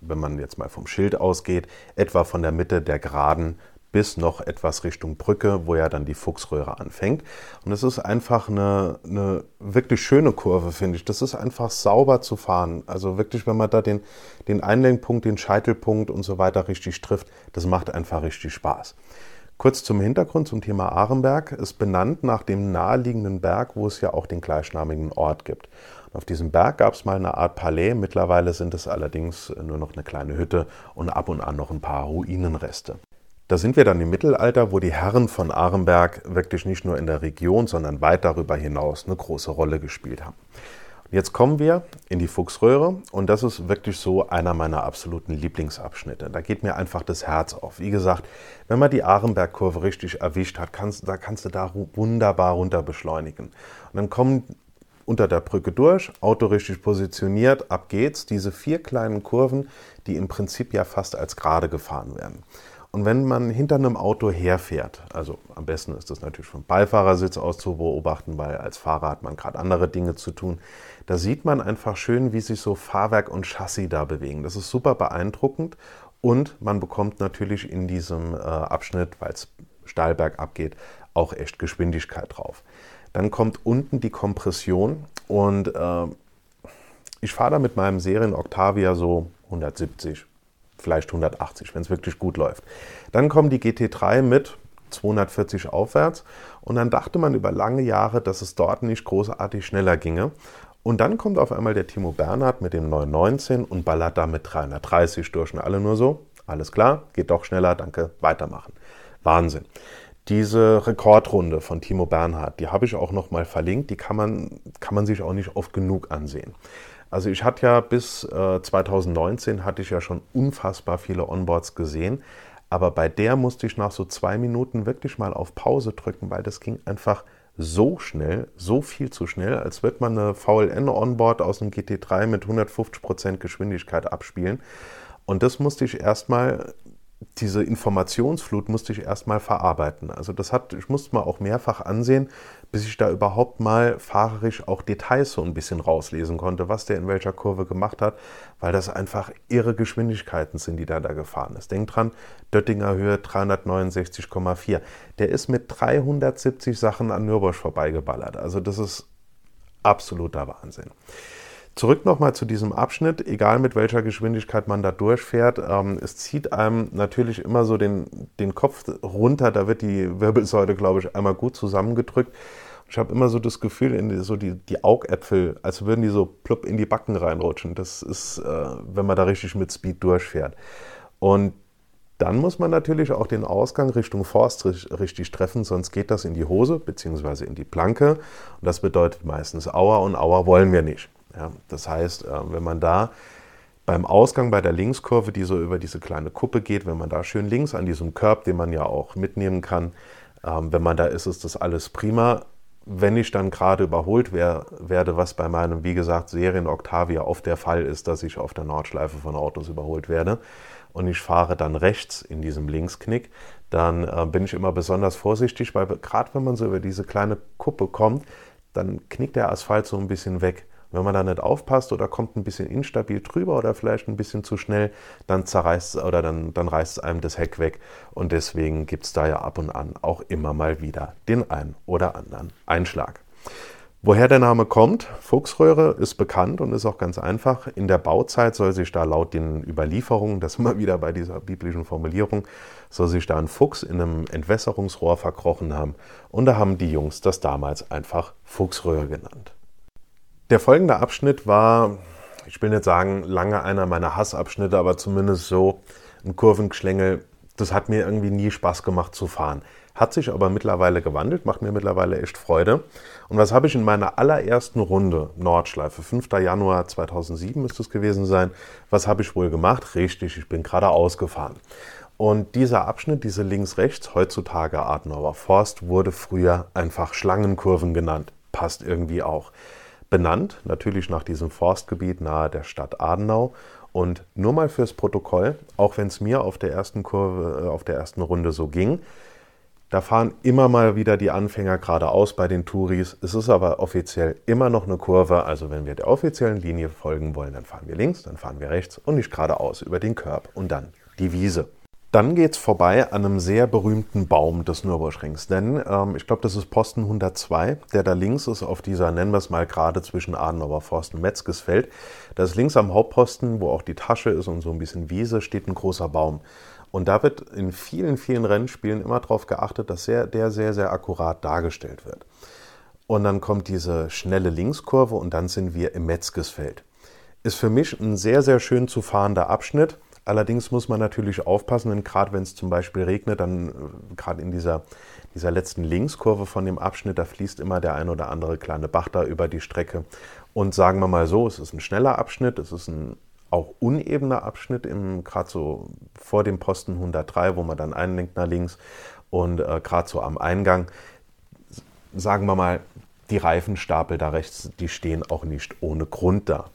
wenn 0.00 0.20
man 0.20 0.38
jetzt 0.38 0.56
mal 0.56 0.68
vom 0.68 0.86
Schild 0.86 1.20
ausgeht, 1.20 1.66
etwa 1.96 2.22
von 2.22 2.42
der 2.42 2.52
Mitte 2.52 2.80
der 2.80 3.00
Geraden 3.00 3.58
bis 3.92 4.16
noch 4.16 4.40
etwas 4.40 4.84
Richtung 4.84 5.16
Brücke, 5.16 5.66
wo 5.66 5.76
ja 5.76 5.88
dann 5.88 6.06
die 6.06 6.14
Fuchsröhre 6.14 6.80
anfängt. 6.80 7.22
Und 7.64 7.72
es 7.72 7.82
ist 7.82 7.98
einfach 7.98 8.48
eine, 8.48 8.98
eine 9.04 9.44
wirklich 9.60 10.00
schöne 10.00 10.32
Kurve, 10.32 10.72
finde 10.72 10.96
ich. 10.96 11.04
Das 11.04 11.22
ist 11.22 11.34
einfach 11.34 11.70
sauber 11.70 12.22
zu 12.22 12.36
fahren. 12.36 12.82
Also 12.86 13.18
wirklich, 13.18 13.46
wenn 13.46 13.56
man 13.56 13.70
da 13.70 13.82
den, 13.82 14.00
den 14.48 14.62
Einlenkpunkt, 14.62 15.26
den 15.26 15.38
Scheitelpunkt 15.38 16.10
und 16.10 16.22
so 16.22 16.38
weiter 16.38 16.66
richtig 16.68 17.00
trifft, 17.02 17.28
das 17.52 17.66
macht 17.66 17.94
einfach 17.94 18.22
richtig 18.22 18.54
Spaß. 18.54 18.96
Kurz 19.58 19.84
zum 19.84 20.00
Hintergrund 20.00 20.48
zum 20.48 20.60
Thema 20.60 20.88
Ahrenberg. 20.90 21.52
Ist 21.52 21.74
benannt 21.74 22.24
nach 22.24 22.42
dem 22.42 22.72
naheliegenden 22.72 23.40
Berg, 23.40 23.76
wo 23.76 23.86
es 23.86 24.00
ja 24.00 24.12
auch 24.12 24.26
den 24.26 24.40
gleichnamigen 24.40 25.12
Ort 25.12 25.44
gibt. 25.44 25.68
Auf 26.14 26.24
diesem 26.24 26.50
Berg 26.50 26.78
gab 26.78 26.94
es 26.94 27.04
mal 27.04 27.16
eine 27.16 27.36
Art 27.36 27.54
Palais. 27.54 27.94
Mittlerweile 27.94 28.54
sind 28.54 28.74
es 28.74 28.88
allerdings 28.88 29.52
nur 29.62 29.78
noch 29.78 29.92
eine 29.92 30.02
kleine 30.02 30.36
Hütte 30.36 30.66
und 30.94 31.10
ab 31.10 31.28
und 31.28 31.40
an 31.40 31.56
noch 31.56 31.70
ein 31.70 31.80
paar 31.80 32.04
Ruinenreste. 32.04 32.96
Da 33.52 33.58
sind 33.58 33.76
wir 33.76 33.84
dann 33.84 34.00
im 34.00 34.08
Mittelalter, 34.08 34.72
wo 34.72 34.78
die 34.78 34.94
Herren 34.94 35.28
von 35.28 35.50
Arenberg 35.50 36.22
wirklich 36.24 36.64
nicht 36.64 36.86
nur 36.86 36.96
in 36.96 37.06
der 37.06 37.20
Region, 37.20 37.66
sondern 37.66 38.00
weit 38.00 38.24
darüber 38.24 38.56
hinaus 38.56 39.04
eine 39.04 39.14
große 39.14 39.50
Rolle 39.50 39.78
gespielt 39.78 40.24
haben. 40.24 40.36
Jetzt 41.10 41.34
kommen 41.34 41.58
wir 41.58 41.82
in 42.08 42.18
die 42.18 42.28
Fuchsröhre 42.28 43.02
und 43.10 43.26
das 43.26 43.42
ist 43.42 43.68
wirklich 43.68 43.98
so 43.98 44.26
einer 44.30 44.54
meiner 44.54 44.84
absoluten 44.84 45.34
Lieblingsabschnitte. 45.34 46.30
Da 46.30 46.40
geht 46.40 46.62
mir 46.62 46.76
einfach 46.76 47.02
das 47.02 47.26
Herz 47.26 47.52
auf. 47.52 47.78
Wie 47.78 47.90
gesagt, 47.90 48.24
wenn 48.68 48.78
man 48.78 48.90
die 48.90 49.02
Arenbergkurve 49.02 49.82
richtig 49.82 50.22
erwischt 50.22 50.58
hat, 50.58 50.72
kannst, 50.72 51.06
da 51.06 51.18
kannst 51.18 51.44
du 51.44 51.50
da 51.50 51.72
wunderbar 51.92 52.54
runter 52.54 52.82
beschleunigen. 52.82 53.48
Und 53.48 53.96
dann 53.96 54.08
kommen 54.08 54.44
unter 55.04 55.28
der 55.28 55.40
Brücke 55.40 55.72
durch, 55.72 56.10
Auto 56.22 56.46
richtig 56.46 56.80
positioniert, 56.80 57.70
ab 57.70 57.90
geht's. 57.90 58.24
Diese 58.24 58.50
vier 58.50 58.82
kleinen 58.82 59.22
Kurven, 59.22 59.68
die 60.06 60.16
im 60.16 60.28
Prinzip 60.28 60.72
ja 60.72 60.84
fast 60.84 61.16
als 61.16 61.36
gerade 61.36 61.68
gefahren 61.68 62.16
werden. 62.16 62.44
Und 62.94 63.06
wenn 63.06 63.24
man 63.24 63.48
hinter 63.48 63.76
einem 63.76 63.96
Auto 63.96 64.30
herfährt, 64.30 65.02
also 65.14 65.38
am 65.54 65.64
besten 65.64 65.96
ist 65.96 66.10
das 66.10 66.20
natürlich 66.20 66.50
vom 66.50 66.62
Beifahrersitz 66.62 67.38
aus 67.38 67.56
zu 67.56 67.76
beobachten, 67.76 68.36
weil 68.36 68.58
als 68.58 68.76
Fahrer 68.76 69.08
hat 69.08 69.22
man 69.22 69.34
gerade 69.34 69.58
andere 69.58 69.88
Dinge 69.88 70.14
zu 70.14 70.30
tun, 70.30 70.58
da 71.06 71.16
sieht 71.16 71.46
man 71.46 71.62
einfach 71.62 71.96
schön, 71.96 72.34
wie 72.34 72.42
sich 72.42 72.60
so 72.60 72.74
Fahrwerk 72.74 73.30
und 73.30 73.46
Chassis 73.46 73.88
da 73.88 74.04
bewegen. 74.04 74.42
Das 74.42 74.56
ist 74.56 74.68
super 74.68 74.94
beeindruckend 74.94 75.78
und 76.20 76.60
man 76.60 76.80
bekommt 76.80 77.18
natürlich 77.18 77.72
in 77.72 77.88
diesem 77.88 78.34
äh, 78.34 78.38
Abschnitt, 78.38 79.18
weil 79.20 79.30
es 79.32 79.48
steil 79.86 80.14
bergab 80.14 80.54
geht, 80.54 80.76
auch 81.14 81.32
echt 81.32 81.58
Geschwindigkeit 81.58 82.26
drauf. 82.28 82.62
Dann 83.14 83.30
kommt 83.30 83.64
unten 83.64 84.00
die 84.00 84.10
Kompression 84.10 85.04
und 85.28 85.74
äh, 85.74 86.06
ich 87.22 87.32
fahre 87.32 87.52
da 87.52 87.58
mit 87.58 87.74
meinem 87.74 88.00
Serien 88.00 88.34
Octavia 88.34 88.94
so 88.94 89.30
170, 89.46 90.26
vielleicht 90.82 91.10
180, 91.10 91.74
wenn 91.74 91.82
es 91.82 91.90
wirklich 91.90 92.18
gut 92.18 92.36
läuft. 92.36 92.64
Dann 93.12 93.28
kommen 93.28 93.50
die 93.50 93.58
GT3 93.58 94.22
mit 94.22 94.56
240 94.90 95.68
aufwärts 95.68 96.24
und 96.60 96.76
dann 96.76 96.90
dachte 96.90 97.18
man 97.18 97.34
über 97.34 97.50
lange 97.50 97.82
Jahre, 97.82 98.20
dass 98.20 98.42
es 98.42 98.54
dort 98.54 98.82
nicht 98.82 99.04
großartig 99.04 99.64
schneller 99.64 99.96
ginge. 99.96 100.32
Und 100.82 101.00
dann 101.00 101.16
kommt 101.16 101.38
auf 101.38 101.52
einmal 101.52 101.74
der 101.74 101.86
Timo 101.86 102.12
Bernhard 102.12 102.60
mit 102.60 102.72
dem 102.72 102.90
919 102.90 103.64
und 103.64 103.84
ballert 103.84 104.18
da 104.18 104.26
mit 104.26 104.42
330 104.44 105.30
durch 105.30 105.54
und 105.54 105.60
alle 105.60 105.80
nur 105.80 105.96
so, 105.96 106.26
alles 106.46 106.72
klar, 106.72 107.04
geht 107.12 107.30
doch 107.30 107.44
schneller, 107.44 107.74
danke, 107.74 108.10
weitermachen. 108.20 108.72
Wahnsinn. 109.22 109.64
Diese 110.28 110.86
Rekordrunde 110.86 111.60
von 111.60 111.80
Timo 111.80 112.06
Bernhard, 112.06 112.60
die 112.60 112.68
habe 112.68 112.84
ich 112.84 112.94
auch 112.94 113.12
noch 113.12 113.30
mal 113.30 113.44
verlinkt, 113.44 113.90
die 113.90 113.96
kann 113.96 114.16
man, 114.16 114.60
kann 114.80 114.94
man 114.94 115.06
sich 115.06 115.22
auch 115.22 115.32
nicht 115.32 115.56
oft 115.56 115.72
genug 115.72 116.10
ansehen. 116.10 116.54
Also 117.12 117.28
ich 117.28 117.44
hatte 117.44 117.66
ja 117.66 117.80
bis 117.80 118.24
äh, 118.24 118.62
2019 118.62 119.66
hatte 119.66 119.82
ich 119.82 119.90
ja 119.90 120.00
schon 120.00 120.22
unfassbar 120.32 120.96
viele 120.96 121.28
Onboards 121.28 121.74
gesehen, 121.74 122.22
aber 122.70 122.90
bei 122.90 123.10
der 123.10 123.36
musste 123.36 123.66
ich 123.66 123.76
nach 123.76 123.90
so 123.90 124.06
zwei 124.06 124.38
Minuten 124.38 124.86
wirklich 124.86 125.18
mal 125.18 125.34
auf 125.34 125.54
Pause 125.54 125.92
drücken, 125.92 126.30
weil 126.30 126.42
das 126.42 126.58
ging 126.58 126.80
einfach 126.86 127.24
so 127.58 127.98
schnell, 127.98 128.48
so 128.56 128.80
viel 128.80 129.10
zu 129.10 129.26
schnell, 129.26 129.58
als 129.58 129.82
würde 129.82 129.98
man 130.00 130.18
eine 130.18 130.32
VLN-Onboard 130.32 131.42
aus 131.42 131.60
einem 131.60 131.70
GT3 131.70 132.26
mit 132.26 132.46
150% 132.46 133.36
Geschwindigkeit 133.36 134.10
abspielen. 134.10 134.62
Und 135.26 135.42
das 135.42 135.58
musste 135.58 135.84
ich 135.84 136.00
erstmal 136.00 136.72
diese 137.38 137.62
Informationsflut 137.62 138.68
musste 138.68 138.92
ich 138.92 139.02
erstmal 139.02 139.40
verarbeiten. 139.40 140.10
Also 140.10 140.32
das 140.32 140.52
hat, 140.52 140.72
ich 140.72 140.88
musste 140.88 141.14
mal 141.14 141.22
auch 141.22 141.40
mehrfach 141.40 141.80
ansehen, 141.80 142.28
bis 142.70 142.86
ich 142.86 142.96
da 142.96 143.10
überhaupt 143.10 143.60
mal 143.60 143.98
fahrerisch 143.98 144.66
auch 144.66 144.82
Details 144.82 145.32
so 145.32 145.42
ein 145.42 145.54
bisschen 145.54 145.80
rauslesen 145.80 146.38
konnte, 146.38 146.68
was 146.68 146.84
der 146.84 146.96
in 146.96 147.06
welcher 147.06 147.32
Kurve 147.32 147.66
gemacht 147.66 148.02
hat, 148.02 148.18
weil 148.60 148.72
das 148.72 148.88
einfach 148.88 149.30
irre 149.48 149.74
Geschwindigkeiten 149.74 150.58
sind, 150.58 150.76
die 150.76 150.86
da 150.86 151.00
da 151.00 151.12
gefahren 151.12 151.56
ist. 151.56 151.70
Denkt 151.70 151.94
dran, 151.94 152.12
Döttinger 152.52 152.94
Höhe 152.94 153.16
369,4. 153.16 154.80
Der 155.18 155.28
ist 155.28 155.48
mit 155.48 155.64
370 155.68 156.78
Sachen 156.78 157.10
an 157.10 157.26
Nürburg 157.26 157.54
vorbeigeballert. 157.54 158.36
Also 158.36 158.60
das 158.60 158.78
ist 158.78 159.06
absoluter 159.82 160.48
Wahnsinn. 160.48 160.90
Zurück 161.74 162.04
nochmal 162.04 162.34
zu 162.34 162.44
diesem 162.44 162.72
Abschnitt, 162.72 163.26
egal 163.26 163.58
mit 163.58 163.74
welcher 163.74 164.02
Geschwindigkeit 164.02 164.68
man 164.68 164.82
da 164.82 164.92
durchfährt, 164.92 165.58
ähm, 165.58 165.98
es 166.02 166.16
zieht 166.16 166.52
einem 166.52 166.88
natürlich 166.92 167.42
immer 167.42 167.64
so 167.64 167.78
den, 167.78 168.28
den 168.38 168.54
Kopf 168.54 168.84
runter, 169.02 169.50
da 169.50 169.66
wird 169.66 169.80
die 169.80 170.20
Wirbelsäule, 170.20 170.74
glaube 170.74 171.00
ich, 171.00 171.16
einmal 171.16 171.34
gut 171.34 171.56
zusammengedrückt. 171.56 172.34
Ich 172.88 172.98
habe 172.98 173.10
immer 173.14 173.30
so 173.30 173.38
das 173.38 173.58
Gefühl, 173.58 173.94
in 173.94 174.10
die, 174.10 174.18
so 174.18 174.36
die, 174.36 174.52
die 174.54 174.84
Augäpfel, 174.84 175.58
als 175.62 175.86
würden 175.86 176.02
die 176.02 176.08
so 176.08 176.26
plupp 176.26 176.66
in 176.66 176.76
die 176.76 176.84
Backen 176.84 177.16
reinrutschen. 177.16 177.74
Das 177.74 178.02
ist, 178.02 178.36
äh, 178.36 178.44
wenn 178.44 179.06
man 179.06 179.16
da 179.16 179.22
richtig 179.22 179.54
mit 179.54 179.72
Speed 179.72 180.04
durchfährt. 180.04 180.56
Und 181.20 181.54
dann 182.18 182.36
muss 182.36 182.58
man 182.58 182.70
natürlich 182.70 183.10
auch 183.12 183.26
den 183.26 183.44
Ausgang 183.44 183.88
Richtung 183.88 184.24
Forst 184.24 184.66
richtig 184.66 185.30
treffen, 185.30 185.64
sonst 185.64 185.90
geht 185.90 186.10
das 186.10 186.26
in 186.26 186.34
die 186.34 186.44
Hose 186.44 186.78
bzw. 186.78 187.46
in 187.46 187.54
die 187.54 187.64
Planke. 187.64 188.16
Und 188.16 188.20
das 188.60 188.80
bedeutet 188.80 189.24
meistens 189.24 189.66
Auer 189.66 190.02
und 190.02 190.14
Auer 190.14 190.44
wollen 190.44 190.70
wir 190.70 190.82
nicht. 190.82 191.08
Ja, 191.36 191.50
das 191.68 191.88
heißt, 191.88 192.24
äh, 192.24 192.52
wenn 192.52 192.62
man 192.62 192.80
da 192.80 193.10
beim 193.86 194.04
Ausgang 194.06 194.50
bei 194.50 194.60
der 194.60 194.72
Linkskurve, 194.72 195.32
die 195.32 195.44
so 195.44 195.60
über 195.60 195.78
diese 195.78 195.98
kleine 195.98 196.30
Kuppe 196.30 196.60
geht, 196.60 196.86
wenn 196.86 196.98
man 196.98 197.08
da 197.08 197.24
schön 197.24 197.46
links 197.48 197.74
an 197.74 197.86
diesem 197.86 198.14
Curb, 198.14 198.44
den 198.44 198.56
man 198.56 198.72
ja 198.72 198.84
auch 198.84 199.16
mitnehmen 199.16 199.60
kann, 199.60 199.92
ähm, 200.44 200.72
wenn 200.72 200.82
man 200.82 200.96
da 200.96 201.06
ist, 201.06 201.26
ist 201.26 201.44
das 201.44 201.56
alles 201.56 201.88
prima. 201.88 202.44
Wenn 202.84 203.16
ich 203.16 203.30
dann 203.30 203.50
gerade 203.50 203.84
überholt 203.84 204.32
werde, 204.32 205.16
was 205.16 205.34
bei 205.34 205.48
meinem, 205.48 205.84
wie 205.84 205.94
gesagt, 205.94 206.30
Serien 206.30 206.66
Octavia 206.66 207.22
oft 207.22 207.46
der 207.46 207.56
Fall 207.56 207.82
ist, 207.84 208.08
dass 208.08 208.24
ich 208.24 208.38
auf 208.38 208.54
der 208.54 208.64
Nordschleife 208.64 209.18
von 209.18 209.36
Autos 209.36 209.68
überholt 209.68 210.08
werde 210.08 210.38
und 210.92 211.06
ich 211.06 211.20
fahre 211.20 211.56
dann 211.56 211.76
rechts 211.76 212.22
in 212.22 212.42
diesem 212.42 212.68
Linksknick, 212.68 213.30
dann 213.70 214.04
äh, 214.04 214.26
bin 214.26 214.44
ich 214.44 214.52
immer 214.52 214.72
besonders 214.72 215.14
vorsichtig, 215.14 215.74
weil 215.76 215.86
gerade 215.86 216.30
wenn 216.34 216.44
man 216.44 216.56
so 216.56 216.66
über 216.66 216.80
diese 216.80 217.04
kleine 217.04 217.38
Kuppe 217.56 217.86
kommt, 217.86 218.24
dann 218.72 219.08
knickt 219.08 219.36
der 219.36 219.52
Asphalt 219.52 219.86
so 219.86 219.96
ein 219.96 220.08
bisschen 220.08 220.40
weg. 220.40 220.66
Wenn 220.92 221.04
man 221.04 221.14
da 221.14 221.22
nicht 221.22 221.40
aufpasst 221.40 221.92
oder 221.92 222.08
kommt 222.08 222.36
ein 222.36 222.44
bisschen 222.44 222.68
instabil 222.68 223.20
drüber 223.20 223.58
oder 223.58 223.74
vielleicht 223.74 224.08
ein 224.08 224.16
bisschen 224.16 224.44
zu 224.44 224.56
schnell, 224.56 224.92
dann 225.26 225.46
zerreißt 225.46 225.96
oder 225.96 226.22
dann, 226.22 226.54
dann 226.54 226.68
reißt 226.68 226.98
es 226.98 227.04
einem 227.04 227.20
das 227.20 227.38
Heck 227.38 227.58
weg. 227.58 227.80
Und 228.12 228.32
deswegen 228.32 228.86
gibt 228.86 229.04
es 229.04 229.12
da 229.12 229.26
ja 229.26 229.40
ab 229.40 229.58
und 229.58 229.70
an 229.70 229.94
auch 230.02 230.20
immer 230.28 230.52
mal 230.52 230.80
wieder 230.80 231.14
den 231.28 231.50
einen 231.50 231.74
oder 231.86 232.14
anderen 232.14 232.52
Einschlag. 232.66 233.20
Woher 234.04 234.26
der 234.26 234.40
Name 234.40 234.66
kommt? 234.66 235.04
Fuchsröhre 235.20 235.92
ist 235.92 236.16
bekannt 236.16 236.60
und 236.60 236.72
ist 236.72 236.86
auch 236.86 236.98
ganz 236.98 237.18
einfach. 237.18 237.68
In 237.68 237.86
der 237.86 237.98
Bauzeit 237.98 238.56
soll 238.56 238.72
sich 238.72 238.90
da 238.90 239.04
laut 239.04 239.32
den 239.32 239.62
Überlieferungen, 239.62 240.40
das 240.40 240.56
immer 240.56 240.76
wieder 240.76 240.98
bei 240.98 241.12
dieser 241.12 241.38
biblischen 241.38 241.84
Formulierung, 241.84 242.48
soll 242.90 243.06
sich 243.06 243.26
da 243.26 243.38
ein 243.38 243.46
Fuchs 243.46 243.84
in 243.84 244.00
einem 244.00 244.24
Entwässerungsrohr 244.32 245.16
verkrochen 245.16 245.72
haben. 245.72 245.94
Und 246.30 246.46
da 246.46 246.56
haben 246.56 246.78
die 246.78 246.90
Jungs 246.90 247.20
das 247.20 247.38
damals 247.38 247.92
einfach 247.92 248.32
Fuchsröhre 248.42 249.06
genannt. 249.06 249.54
Der 250.52 250.60
folgende 250.60 250.96
Abschnitt 250.96 251.46
war, 251.46 251.96
ich 252.46 252.60
will 252.60 252.68
nicht 252.68 252.84
sagen, 252.84 253.22
lange 253.22 253.62
einer 253.62 253.86
meiner 253.86 254.16
Hassabschnitte, 254.16 254.76
aber 254.76 254.98
zumindest 254.98 255.48
so 255.48 255.80
ein 256.26 256.36
Kurvengeschlängel. 256.36 257.24
Das 257.56 257.72
hat 257.72 257.88
mir 257.88 258.04
irgendwie 258.04 258.30
nie 258.30 258.50
Spaß 258.50 258.82
gemacht 258.82 259.14
zu 259.14 259.28
fahren. 259.28 259.62
Hat 259.94 260.12
sich 260.12 260.28
aber 260.28 260.50
mittlerweile 260.50 261.00
gewandelt, 261.00 261.46
macht 261.46 261.62
mir 261.62 261.72
mittlerweile 261.72 262.20
echt 262.20 262.36
Freude. 262.36 262.84
Und 263.30 263.38
was 263.38 263.50
habe 263.50 263.66
ich 263.66 263.74
in 263.74 263.82
meiner 263.82 264.18
allerersten 264.18 264.80
Runde 264.80 265.30
Nordschleife, 265.38 266.02
5. 266.02 266.30
Januar 266.32 266.86
2007 266.86 267.62
müsste 267.62 267.82
es 267.82 267.88
gewesen 267.88 268.26
sein, 268.26 268.50
was 268.90 269.06
habe 269.06 269.22
ich 269.22 269.34
wohl 269.34 269.48
gemacht? 269.48 269.94
Richtig, 269.94 270.36
ich 270.36 270.50
bin 270.50 270.64
geradeaus 270.64 271.16
gefahren. 271.16 271.56
Und 272.18 272.56
dieser 272.56 272.86
Abschnitt, 272.86 273.24
diese 273.24 273.42
links-rechts, 273.42 274.14
heutzutage 274.14 274.82
Adenauer 274.82 275.32
Forst, 275.32 275.88
wurde 275.88 276.12
früher 276.12 276.66
einfach 276.74 277.14
Schlangenkurven 277.14 277.94
genannt. 277.94 278.34
Passt 278.52 278.82
irgendwie 278.82 279.22
auch. 279.22 279.50
Benannt 280.12 280.60
natürlich 280.64 281.08
nach 281.08 281.22
diesem 281.22 281.50
Forstgebiet 281.50 282.20
nahe 282.20 282.50
der 282.50 282.64
Stadt 282.64 283.00
Adenau. 283.00 283.54
Und 283.92 284.24
nur 284.34 284.52
mal 284.52 284.68
fürs 284.68 284.92
Protokoll, 284.92 285.56
auch 285.78 285.96
wenn 285.96 286.08
es 286.08 286.20
mir 286.20 286.42
auf 286.42 286.58
der 286.58 286.70
ersten 286.70 287.02
Kurve, 287.02 287.62
äh, 287.64 287.68
auf 287.68 287.82
der 287.82 287.96
ersten 287.96 288.20
Runde 288.20 288.52
so 288.52 288.68
ging, 288.68 289.00
da 289.88 290.02
fahren 290.02 290.34
immer 290.42 290.68
mal 290.68 290.96
wieder 290.96 291.16
die 291.16 291.30
Anfänger 291.30 291.78
geradeaus 291.78 292.36
bei 292.36 292.46
den 292.46 292.66
Touris. 292.66 293.16
Es 293.22 293.32
ist 293.32 293.48
aber 293.48 293.80
offiziell 293.80 294.36
immer 294.44 294.68
noch 294.68 294.84
eine 294.86 294.98
Kurve. 294.98 295.44
Also 295.44 295.70
wenn 295.70 295.86
wir 295.86 295.94
der 295.94 296.08
offiziellen 296.08 296.58
Linie 296.58 296.90
folgen 296.90 297.34
wollen, 297.34 297.54
dann 297.54 297.64
fahren 297.64 297.84
wir 297.86 297.96
links, 297.96 298.22
dann 298.22 298.36
fahren 298.36 298.60
wir 298.60 298.68
rechts 298.68 298.98
und 298.98 299.14
nicht 299.14 299.30
geradeaus 299.30 299.80
über 299.80 299.98
den 299.98 300.14
Körb 300.14 300.50
und 300.52 300.70
dann 300.70 300.88
die 301.18 301.32
Wiese. 301.32 301.68
Dann 302.12 302.34
geht 302.34 302.52
es 302.52 302.58
vorbei 302.58 303.10
an 303.10 303.24
einem 303.24 303.40
sehr 303.40 303.66
berühmten 303.66 304.28
Baum 304.28 304.66
des 304.66 304.84
Nürburgrings. 304.84 305.46
Denn 305.46 305.82
ähm, 305.86 306.14
ich 306.14 306.26
glaube, 306.26 306.42
das 306.42 306.56
ist 306.56 306.66
Posten 306.66 307.04
102, 307.04 307.78
der 307.94 308.02
da 308.02 308.12
links 308.12 308.46
ist 308.48 308.62
auf 308.62 308.82
dieser, 308.82 309.10
nennen 309.12 309.32
wir 309.32 309.38
es 309.38 309.48
mal 309.48 309.66
gerade 309.66 310.02
zwischen 310.02 310.34
Adenauer 310.34 310.82
Forst 310.82 311.14
und 311.14 311.22
Metzgesfeld. 311.22 311.88
Da 312.34 312.44
ist 312.44 312.54
links 312.54 312.76
am 312.76 312.92
Hauptposten, 312.92 313.62
wo 313.62 313.70
auch 313.70 313.80
die 313.80 313.94
Tasche 313.94 314.28
ist 314.28 314.46
und 314.46 314.60
so 314.60 314.70
ein 314.70 314.78
bisschen 314.78 315.08
Wiese, 315.08 315.40
steht 315.40 315.66
ein 315.66 315.74
großer 315.74 316.10
Baum. 316.10 316.42
Und 316.90 317.08
da 317.08 317.22
wird 317.22 317.40
in 317.48 317.72
vielen, 317.72 318.18
vielen 318.18 318.44
Rennspielen 318.44 319.02
immer 319.02 319.18
darauf 319.18 319.46
geachtet, 319.46 319.88
dass 319.88 320.04
sehr, 320.04 320.26
der 320.26 320.50
sehr, 320.50 320.74
sehr 320.74 320.92
akkurat 320.92 321.42
dargestellt 321.42 322.04
wird. 322.04 322.26
Und 323.06 323.24
dann 323.24 323.40
kommt 323.40 323.68
diese 323.68 324.10
schnelle 324.10 324.50
Linkskurve 324.50 325.14
und 325.14 325.32
dann 325.32 325.48
sind 325.48 325.74
wir 325.74 325.94
im 325.94 326.04
Metzgesfeld. 326.04 326.84
Ist 327.42 327.54
für 327.54 327.70
mich 327.70 327.98
ein 327.98 328.18
sehr, 328.18 328.42
sehr 328.42 328.60
schön 328.60 328.86
zu 328.86 329.00
fahrender 329.00 329.48
Abschnitt. 329.48 329.96
Allerdings 330.24 330.70
muss 330.70 330.88
man 330.88 331.00
natürlich 331.00 331.46
aufpassen, 331.46 331.90
denn 331.90 332.04
gerade 332.04 332.32
wenn 332.32 332.44
es 332.44 332.54
zum 332.54 332.70
Beispiel 332.70 333.02
regnet, 333.02 333.40
dann 333.40 333.68
äh, 333.68 333.72
gerade 334.16 334.40
in 334.40 334.52
dieser, 334.52 334.82
dieser 335.34 335.50
letzten 335.50 335.82
Linkskurve 335.82 336.46
von 336.46 336.64
dem 336.64 336.78
Abschnitt, 336.78 337.18
da 337.18 337.24
fließt 337.24 337.58
immer 337.58 337.80
der 337.80 337.94
ein 337.94 338.08
oder 338.08 338.30
andere 338.30 338.56
kleine 338.56 338.88
Bach 338.88 339.08
da 339.08 339.24
über 339.24 339.48
die 339.48 339.60
Strecke. 339.60 340.04
Und 340.54 340.74
sagen 340.74 341.00
wir 341.00 341.08
mal 341.08 341.26
so, 341.26 341.46
es 341.46 341.58
ist 341.58 341.72
ein 341.72 341.80
schneller 341.80 342.18
Abschnitt, 342.18 342.58
es 342.58 342.70
ist 342.72 342.88
ein 342.88 343.16
auch 343.50 343.74
unebener 343.80 344.44
Abschnitt, 344.44 344.84
gerade 345.24 345.50
so 345.50 345.88
vor 346.18 346.42
dem 346.42 346.58
Posten 346.58 346.92
103, 346.92 347.56
wo 347.56 347.62
man 347.62 347.76
dann 347.76 347.92
einlenkt 347.92 348.36
nach 348.36 348.46
links 348.46 348.78
und 349.28 349.60
äh, 349.60 349.80
gerade 349.82 350.08
so 350.08 350.22
am 350.22 350.38
Eingang, 350.38 350.90
sagen 352.14 352.46
wir 352.46 352.56
mal, 352.56 352.80
die 353.28 353.36
Reifenstapel 353.36 354.18
da 354.18 354.30
rechts, 354.30 354.70
die 354.78 354.88
stehen 354.88 355.22
auch 355.30 355.44
nicht 355.44 355.76
ohne 355.80 356.06
Grund 356.06 356.48
da. 356.48 356.70